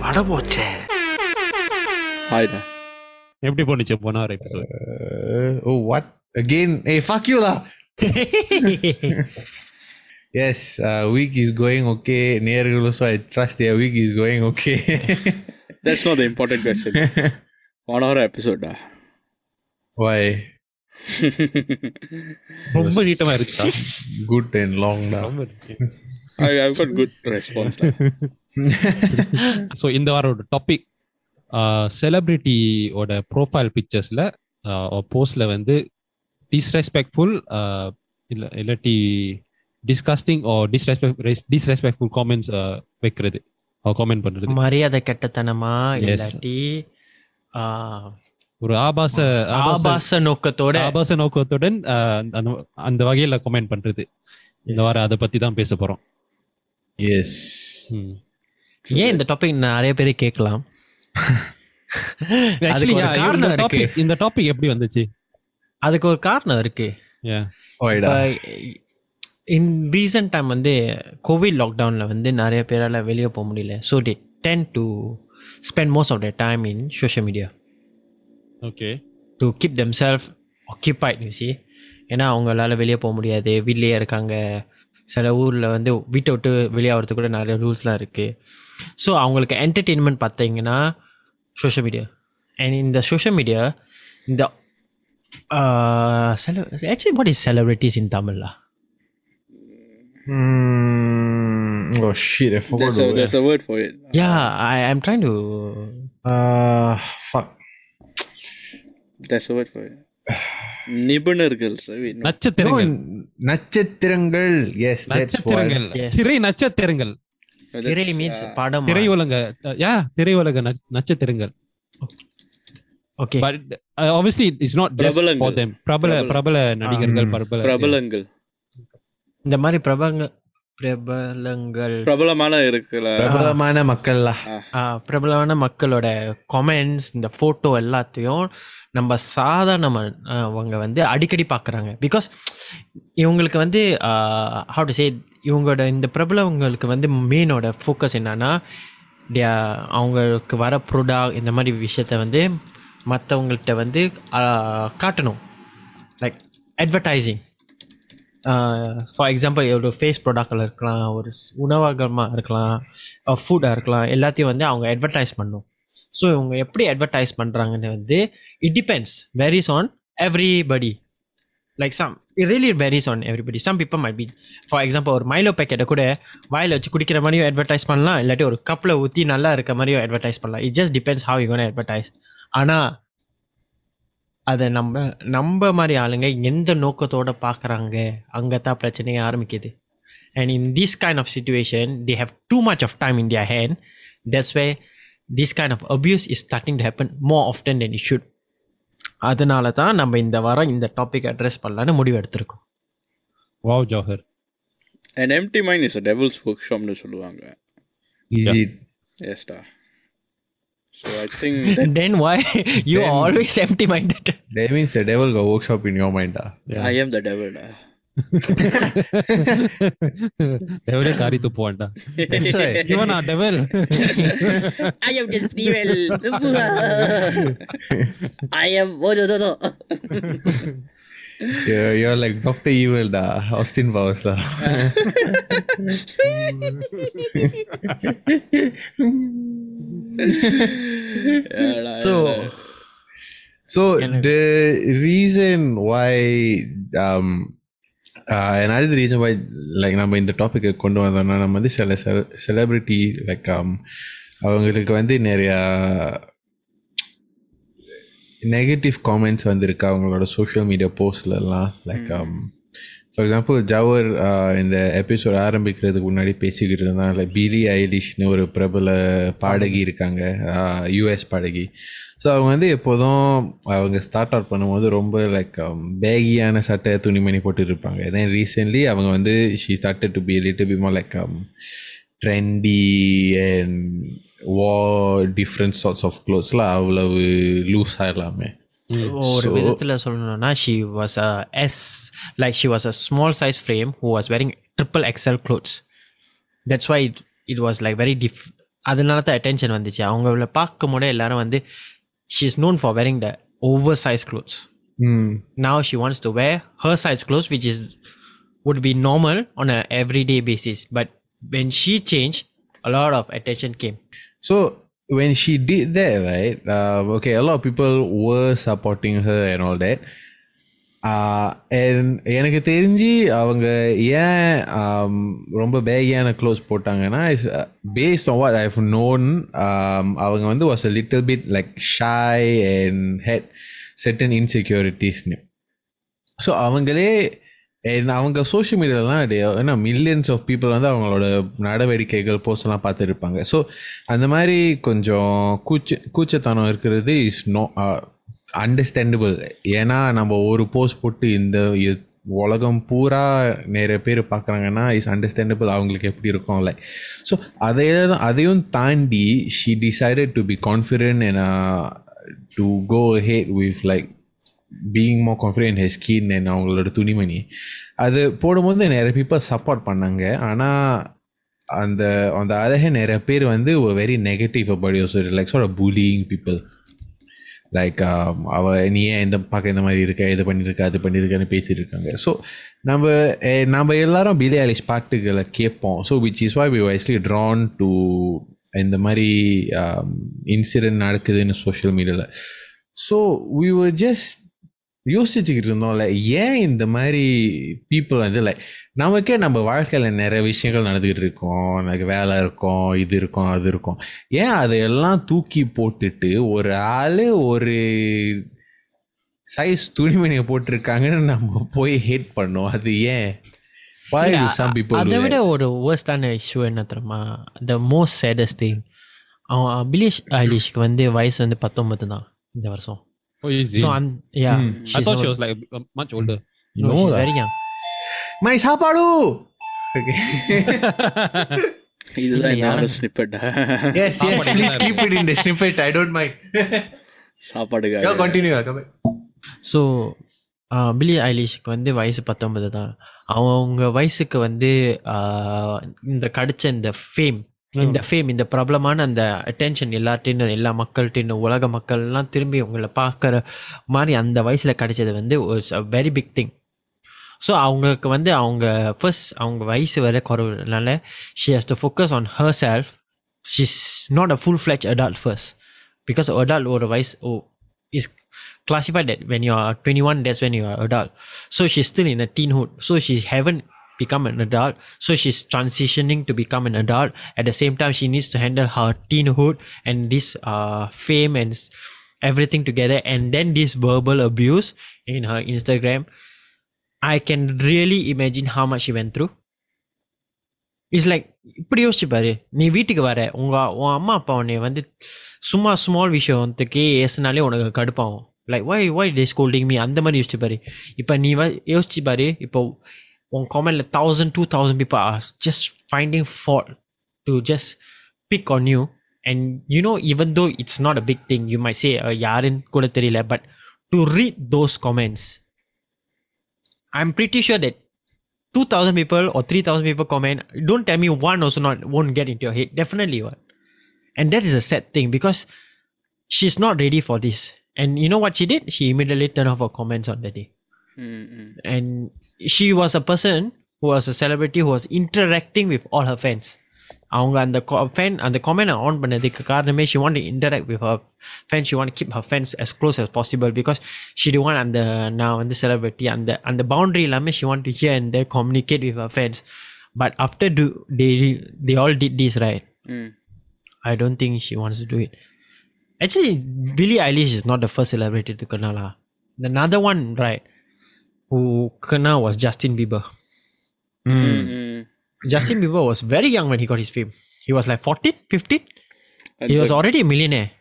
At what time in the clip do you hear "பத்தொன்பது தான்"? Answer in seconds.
421.57-422.37, 442.29-442.91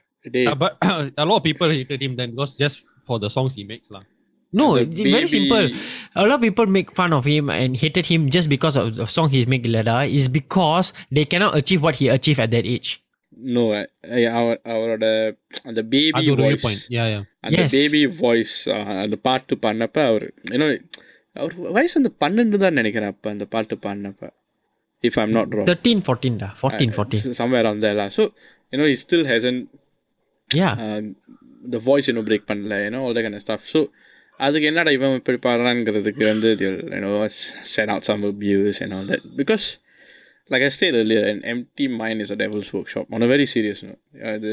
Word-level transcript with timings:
But 0.56 0.78
a 1.18 1.26
lot 1.26 1.38
of 1.38 1.42
people 1.42 1.68
hated 1.68 2.00
him 2.00 2.16
then 2.16 2.30
because 2.30 2.56
just 2.56 2.82
for 3.06 3.18
the 3.18 3.28
songs 3.28 3.54
he 3.56 3.64
makes. 3.64 3.90
Lah. 3.90 4.02
No, 4.52 4.84
very 4.84 5.28
simple. 5.28 5.70
A 6.14 6.22
lot 6.22 6.36
of 6.36 6.40
people 6.40 6.66
make 6.66 6.94
fun 6.94 7.12
of 7.12 7.24
him 7.24 7.50
and 7.50 7.76
hated 7.76 8.06
him 8.06 8.30
just 8.30 8.48
because 8.48 8.76
of 8.76 8.94
the 8.94 9.06
song 9.06 9.28
he's 9.30 9.46
made, 9.46 9.66
Leda, 9.66 10.02
is 10.04 10.28
because 10.28 10.92
they 11.10 11.24
cannot 11.24 11.56
achieve 11.56 11.82
what 11.82 11.96
he 11.96 12.08
achieved 12.08 12.40
at 12.40 12.50
that 12.50 12.66
age. 12.66 13.02
No 13.54 13.62
அவரோட 14.72 15.04
அந்த 15.64 15.80
baby 15.92 16.24
voice 16.40 16.66
அந்த. 17.46 17.62
Baby 17.74 18.02
voice 18.20 18.56
அந்த 19.02 19.16
பாட்டு 19.26 19.56
பாடினப்ப 19.64 19.98
அவர் 20.10 20.26
ஏன்னோ 20.54 20.68
அவர் 21.36 21.54
வயசு 21.76 21.94
அந்த 22.00 22.12
பன்னெண்டு 22.22 22.60
தான் 22.64 22.78
நினைக்கிறேன் 22.80 23.12
அப்போ 23.12 23.28
அந்த 23.30 23.46
பாட்டு 23.54 23.74
பாடினப்ப. 23.84 24.22
If 25.04 25.18
I'm 25.22 25.34
not 25.36 25.54
wrong 25.56 25.68
thirteen 25.68 26.02
fourteen 26.06 26.38
டா? 26.42 26.48
ஃபோர்டீன் 26.60 26.92
ஃபோர்டீன் 26.96 27.36
சம்வேர் 27.38 27.68
அந்த 27.70 27.86
எல்லாம் 27.94 28.12
so 28.16 28.24
you know 28.72 28.88
he 28.94 28.98
still 29.04 29.26
hasn't 29.30 29.60
yeah 30.50 30.70
the 31.72 31.80
voice 31.88 32.08
இன்னும் 32.10 32.28
பிரேக் 32.28 32.48
பண்ணல 32.50 32.76
ஏன்னோ 32.86 33.00
all 33.06 33.14
that 33.16 33.24
kind 33.26 33.38
of 33.38 33.44
stuff. 33.46 33.62
So 33.72 33.80
அதுக்கு 34.40 34.66
என்னடா 34.68 34.90
இவன் 34.90 35.16
இப்படி 35.18 35.38
பாடுறாங்கிறதுக்கு 35.46 36.24
வந்து 36.32 36.50
you know 36.62 37.10
send 37.72 37.92
out 37.94 38.08
some 38.08 38.22
abuse 38.28 38.78
and 38.84 38.92
all 38.98 39.06
that. 39.10 39.22
Because 39.40 39.66
like 40.53 40.63
I 40.67 40.71
said 40.79 40.93
earlier 41.01 41.23
an 41.33 41.39
empty 41.53 41.87
mind 42.01 42.19
is 42.23 42.31
a 42.35 42.37
devil's 42.43 42.69
workshop 42.77 43.05
on 43.15 43.21
a 43.27 43.29
very 43.33 43.47
serious 43.55 43.79
note 43.87 44.01
அது 44.33 44.51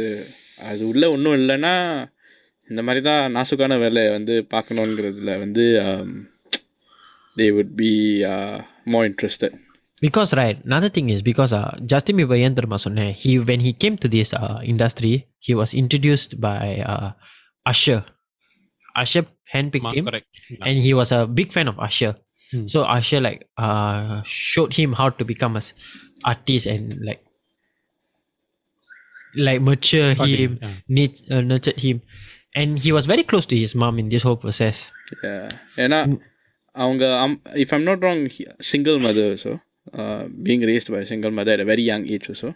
அது 0.71 0.83
உள்ள 0.91 1.05
ஒன்றும் 1.15 1.37
இல்லைன்னா 1.41 1.75
இந்த 2.71 2.83
மாதிரி 2.87 3.01
தான் 3.11 3.23
நாசுக்கான 3.37 3.79
வேலையை 3.87 4.11
வந்து 4.19 4.35
பார்க்கணுங்கிறதுல 4.55 5.33
வந்து 5.45 5.65
um, 5.87 6.11
they 7.41 7.51
would 7.57 7.73
be 7.85 7.93
uh, 8.35 8.57
more 8.95 9.05
interested 9.13 9.53
Because 10.03 10.31
right, 10.35 10.59
another 10.65 10.89
thing 10.89 11.11
is 11.11 11.21
because 11.23 11.53
uh, 11.59 11.71
Justin 11.91 12.17
Bieber 12.21 12.39
ஏன் 12.45 12.57
தெரியுமா 12.59 12.79
சொன்னேன் 12.85 13.13
he 13.21 13.33
when 13.49 13.61
he 13.67 13.73
came 13.83 13.97
to 14.05 14.09
this 14.15 14.31
uh, 14.39 14.59
industry, 14.73 15.13
he 15.47 15.53
was 15.61 15.71
introduced 15.83 16.33
by 16.47 16.63
uh, 16.93 17.09
Usher. 17.73 18.01
Usher 19.03 19.23
handpicked 19.55 19.93
him, 19.99 20.05
correct 20.09 20.41
and 20.69 20.77
he 20.87 20.93
was 21.01 21.11
a 21.19 21.23
big 21.39 21.51
fan 21.57 21.69
of 21.73 21.77
Usher. 21.89 22.13
Hmm. 22.52 22.68
So 22.68 22.84
Usher 22.84 23.22
like 23.22 23.48
uh 23.58 24.22
showed 24.24 24.74
him 24.74 24.94
how 24.94 25.10
to 25.10 25.26
become 25.26 25.56
a 25.56 25.62
artist 26.24 26.66
and 26.66 26.98
like 27.04 27.24
like 29.36 29.62
mature 29.62 30.12
okay. 30.12 30.36
him, 30.36 30.60
yeah. 30.62 30.74
need, 30.88 31.32
uh, 31.32 31.42
nurtured 31.42 31.80
him, 31.80 32.02
and 32.56 32.80
he 32.80 32.92
was 32.92 33.06
very 33.06 33.24
close 33.24 33.46
to 33.48 33.58
his 33.58 33.76
mom 33.76 34.00
in 34.00 34.10
this 34.10 34.24
whole 34.24 34.38
process. 34.38 34.92
Yeah, 35.24 35.50
and 35.78 35.94
I, 35.94 36.06
hmm. 36.06 36.18
அவங்க 36.84 37.04
um, 37.22 37.32
if 37.64 37.70
I'm 37.76 37.86
not 37.90 38.04
wrong, 38.04 38.20
single 38.72 38.98
mother 39.06 39.28
so 39.44 39.52
uh, 40.02 40.24
being 40.48 40.62
raised 40.70 40.90
by 40.94 41.00
a 41.06 41.10
single 41.12 41.32
mother 41.38 41.54
at 41.56 41.62
a 41.66 41.70
very 41.72 41.86
young 41.92 42.04
age 42.14 42.28
also. 42.32 42.50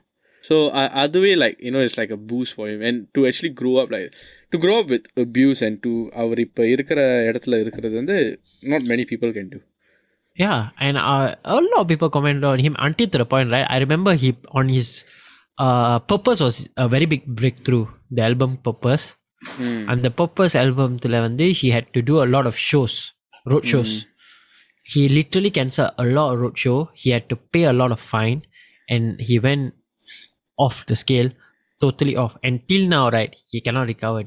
So 0.48 0.55
uh, 0.79 1.07
way 1.24 1.33
like 1.43 1.57
you 1.65 1.71
know 1.74 1.81
it's 1.88 1.98
like 2.01 2.12
a 2.17 2.19
boost 2.31 2.51
for 2.57 2.65
him 2.71 2.81
and 2.88 2.95
to 3.15 3.25
actually 3.29 3.53
grow 3.62 3.74
up 3.81 3.89
like 3.95 4.13
to 4.51 4.57
grow 4.63 4.75
up 4.81 4.88
with 4.93 5.05
abuse 5.25 5.62
and 5.67 5.75
to 5.86 5.91
our 6.21 6.36
இப்போ 6.45 6.63
இருக்கிற 6.74 7.00
not 8.74 8.83
many 8.91 9.05
people 9.12 9.31
can 9.38 9.50
do. 9.55 9.60
Yeah, 10.41 10.69
and 10.79 10.98
uh, 10.98 11.36
a 11.45 11.55
lot 11.55 11.81
of 11.81 11.88
people 11.88 12.10
commented 12.10 12.43
on 12.43 12.60
him 12.65 12.75
until 12.79 13.07
to 13.07 13.17
the 13.21 13.25
point, 13.25 13.51
right? 13.51 13.67
I 13.69 13.77
remember 13.77 14.13
he 14.15 14.36
on 14.60 14.69
his 14.69 15.05
uh, 15.57 16.00
purpose 16.00 16.39
was 16.39 16.67
a 16.77 16.88
very 16.93 17.05
big 17.05 17.25
breakthrough. 17.39 17.86
The 18.10 18.24
album 18.24 18.57
purpose, 18.57 19.15
mm. 19.57 19.86
and 19.88 20.03
the 20.03 20.12
purpose 20.21 20.55
album 20.55 20.98
to 21.00 21.07
Levandi, 21.07 21.51
he 21.51 21.69
had 21.69 21.93
to 21.93 22.01
do 22.01 22.24
a 22.24 22.27
lot 22.36 22.48
of 22.48 22.57
shows, 22.57 23.13
road 23.45 23.67
shows. 23.74 23.91
Mm. 23.91 24.05
He 24.93 25.10
literally 25.10 25.51
cancelled 25.51 25.91
a 25.98 26.05
lot 26.05 26.33
of 26.33 26.39
road 26.39 26.57
show. 26.57 26.89
He 26.93 27.12
had 27.12 27.29
to 27.29 27.36
pay 27.36 27.63
a 27.65 27.74
lot 27.74 27.91
of 27.91 28.00
fine, 28.00 28.41
and 28.89 29.21
he 29.21 29.38
went 29.38 29.75
off 30.57 30.86
the 30.88 30.95
scale, 30.95 31.29
totally 31.79 32.15
off. 32.15 32.36
Until 32.43 32.88
now, 32.88 33.10
right, 33.12 33.36
he 33.50 33.62
cannot 33.62 33.88
recover. 33.93 34.24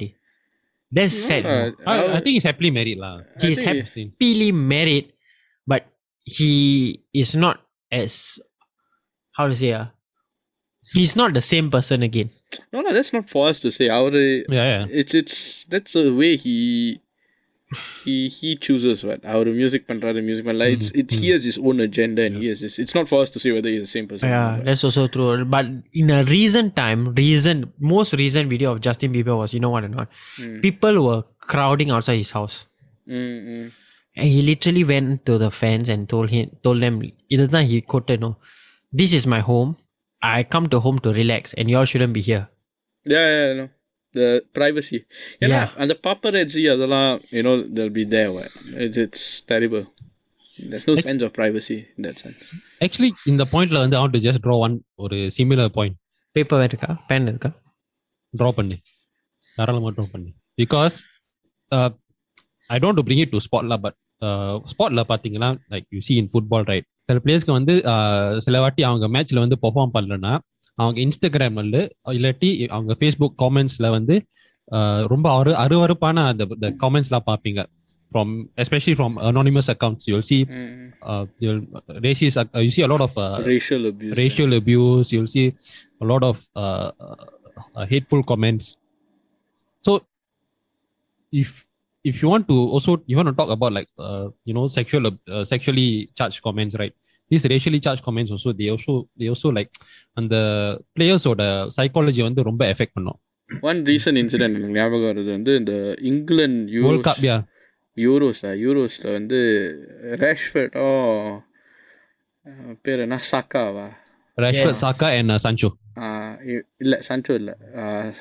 That's 0.92 1.18
yeah, 1.22 1.26
sad. 1.26 1.46
I, 1.86 1.96
I, 2.18 2.20
think 2.20 2.34
he's 2.34 2.44
happily 2.44 2.70
married, 2.70 2.98
lah. 2.98 3.20
He's 3.40 3.62
happily 3.62 4.52
married, 4.52 5.13
he 6.23 7.01
is 7.13 7.35
not 7.35 7.61
as 7.91 8.39
how 9.37 9.47
to 9.47 9.55
say 9.55 9.73
uh, 9.73 9.85
he's 10.93 11.15
not 11.15 11.33
the 11.33 11.41
same 11.41 11.69
person 11.71 12.03
again. 12.03 12.29
No, 12.73 12.81
no, 12.81 12.93
that's 12.93 13.13
not 13.13 13.29
for 13.29 13.47
us 13.49 13.59
to 13.61 13.71
say. 13.71 13.89
Our 13.89 14.11
Yeah, 14.11 14.45
yeah. 14.49 14.85
it's 14.89 15.13
it's 15.13 15.65
that's 15.65 15.93
the 15.93 16.11
way 16.21 16.35
he 16.35 16.99
he 18.03 18.27
he 18.27 18.55
chooses 18.65 19.03
what 19.07 19.19
our 19.33 19.45
music 19.59 19.81
பண்றாரு 19.89 20.21
music 20.29 20.45
பண்ணல 20.47 20.67
it's 20.75 20.89
it's 21.01 21.15
he 21.23 21.27
has 21.33 21.43
his 21.49 21.57
own 21.67 21.79
agenda 21.87 22.21
and 22.27 22.35
he 22.41 22.47
has 22.51 22.61
his, 22.65 22.75
it's 22.83 22.95
not 22.97 23.07
for 23.11 23.17
us 23.23 23.29
to 23.35 23.39
say 23.43 23.51
whether 23.55 23.69
he's 23.73 23.83
the 23.87 23.93
same 23.97 24.07
person. 24.11 24.25
or 24.27 24.31
Yeah, 24.35 24.47
not. 24.55 24.63
that's 24.67 24.83
also 24.87 25.03
true. 25.15 25.27
But 25.55 25.67
in 26.01 26.09
a 26.19 26.23
recent 26.37 26.71
time, 26.83 27.01
recent 27.25 27.61
most 27.93 28.13
recent 28.23 28.49
video 28.55 28.71
of 28.73 28.79
Justin 28.87 29.11
Bieber 29.17 29.37
was 29.41 29.53
you 29.57 29.61
know 29.65 29.73
what 29.75 29.85
or 29.89 29.93
not? 29.99 30.09
People 30.67 30.97
were 31.07 31.21
crowding 31.53 31.91
outside 31.97 32.19
his 32.23 32.31
house. 32.39 32.57
Mm, 33.07 33.37
mm. 33.53 33.67
And 34.17 34.27
he 34.33 34.39
literally 34.41 34.83
went 34.91 35.09
to 35.27 35.33
the 35.43 35.49
fans 35.59 35.87
and 35.93 36.01
told 36.13 36.29
him 36.35 36.47
told 36.65 36.79
them 36.85 36.95
இதுதான் 37.35 37.67
he 37.71 37.77
quoted 37.91 38.19
no 38.25 38.31
this 38.93 39.11
is 39.17 39.25
my 39.35 39.41
home 39.49 39.71
I 40.21 40.39
come 40.53 40.65
to 40.73 40.79
home 40.85 40.97
to 41.05 41.09
relax 41.19 41.53
and 41.57 41.65
y'all 41.73 41.89
shouldn't 41.91 42.15
be 42.17 42.23
here 42.29 42.45
Yeah, 43.05 43.27
yeah, 43.35 43.51
no. 43.59 43.65
The 44.15 44.27
privacy. 44.57 44.99
ஏன்னா 45.43 45.57
Yeah. 45.59 45.69
அந்த 45.81 45.93
paparazzi 46.07 46.63
அதெல்லாம் 46.73 47.09
you 47.35 47.43
know 47.45 47.55
they'll 47.75 47.95
be 47.99 48.05
there 48.15 48.29
what. 48.35 48.49
It's, 48.85 48.99
it's 49.05 49.23
terrible. 49.51 49.83
There's 50.71 50.87
no 50.91 50.95
sense 51.07 51.21
of 51.25 51.31
privacy 51.39 51.77
in 51.95 52.01
that 52.07 52.17
sense. 52.23 52.41
Actually, 52.85 53.11
இந்த 53.31 53.43
பாயிண்ட்ல 53.53 53.79
வந்து 53.83 53.97
I 53.99 54.03
want 54.03 54.15
to 54.17 54.23
just 54.27 54.41
draw 54.45 54.57
one 54.65 54.75
ஒரு 55.03 55.19
similar 55.37 55.67
point. 55.77 55.95
paper 56.35 56.59
இருக்கா 56.69 56.89
pen 57.11 57.23
இருக்கா 57.31 57.51
draw 58.33 58.49
பண்ணு 58.59 58.77
தாராளமாக 59.57 59.93
ட்ரா 59.97 60.07
பண்ணு 60.15 60.29
because 60.61 60.97
I 62.69 62.77
don't 62.83 63.01
bring 63.07 63.23
it 63.25 63.33
to 63.35 63.41
ஸ்பாட்ல 63.47 63.77
பட் 63.85 63.97
ஸ்பாட்ல 64.66 65.02
பார்த்தீங்கன்னா 65.08 65.50
like 65.70 65.86
you 65.90 66.00
see 66.00 66.14
in 66.14 66.30
football 66.32 66.64
right 66.64 66.86
சில 67.08 67.20
பிளேயர்ஸ்க்கு 67.24 67.52
வந்து 67.52 67.74
சில 68.38 68.60
வாட்டி 68.60 68.82
அவங்க 68.82 69.08
மேட்ச்ல 69.08 69.38
வந்து 69.38 69.58
பெர்ஃபார்ம் 69.62 69.94
பண்ணலன்னா 69.94 70.32
அவங்க 70.78 70.98
இன்ஸ்டாகிராம்ல 71.00 71.80
இல்லாட்டி 72.12 72.66
அவங்க 72.68 72.92
ஃபேஸ்புக் 73.00 73.36
காமெண்ட்ஸ்ல 73.42 73.90
வந்து 73.90 74.14
ரொம்ப 75.06 75.26
அரு 75.38 75.52
அருவருப்பான 75.64 76.24
அந்த 76.24 76.44
காமெண்ட்ஸ்லாம் 76.80 77.26
பார்ப்பீங்க 77.26 77.62
from 78.12 78.32
especially 78.56 78.94
from 78.94 79.14
anonymous 79.30 79.70
accounts 79.74 80.08
you'll 80.12 80.26
see 80.30 80.38
Mm. 81.06 81.24
Racism 82.04 82.36
you 82.58 82.70
see 82.70 82.82
a lot 82.82 83.04
of 83.06 83.16
Racial 83.48 83.82
abuse. 83.90 84.12
racial 84.16 84.52
abuse 84.52 85.08
you'll 85.14 85.26
see 85.26 85.46
a 86.02 86.06
lot 86.06 86.22
of 86.22 86.36
uh, 86.56 86.90
uh, 87.74 87.84
hateful 87.92 88.22
comments 88.22 88.66
so 89.84 89.92
if 92.05 92.11
if 92.11 92.17
you 92.21 92.29
want 92.29 92.45
to 92.47 92.57
also 92.75 92.91
you 93.07 93.17
want 93.17 93.29
to 93.29 93.37
talk 93.39 93.49
about 93.49 93.71
like 93.73 93.89
uh, 94.07 94.25
you 94.47 94.53
know 94.55 94.65
sexual 94.69 95.05
ab- 95.07 95.23
uh, 95.29 95.43
sexually 95.45 95.87
charged 96.17 96.41
comments 96.45 96.75
right 96.81 96.93
these 97.31 97.45
racially 97.53 97.79
charged 97.85 98.03
comments 98.05 98.31
also 98.35 98.51
they 98.59 98.69
also 98.75 98.93
they 99.19 99.27
also 99.33 99.49
like 99.57 99.71
அந்த 100.17 100.35
பிளேயர்ஸோட 100.95 101.41
psychology 101.77 102.21
வந்து 102.27 102.43
ரொம்ப 102.49 102.63
effect 102.73 102.95
பண்ணும் 102.97 103.19
One 103.49 103.79
recent 103.89 104.17
incident 104.21 104.51
எனக்கு 104.55 104.75
ஞாபகம் 104.77 105.09
வருது 105.09 105.29
வந்து 105.37 105.53
இந்த 105.61 105.73
England 106.09 106.81
world 106.85 107.05
cup 107.07 107.23
யா 107.27 107.37
யூரோஸா 107.97 108.51
யூரோஸில் 108.65 109.07
வந்து 109.17 109.39
ரேஷ்ஃபர்டோ 110.23 110.87
பேர் 112.85 113.03
என்ன 113.05 113.19
சாக்காவா 113.31 113.87
ரஷ்வர்ட் 114.37 114.75
Yes. 114.75 114.83
சாக்கா 114.83 115.07
அண்ட் 115.19 115.33
சன்சோ 115.45 115.69
இல்லை 116.83 116.97
சன்ச்சோ 117.07 117.33
இல்லை 117.41 117.55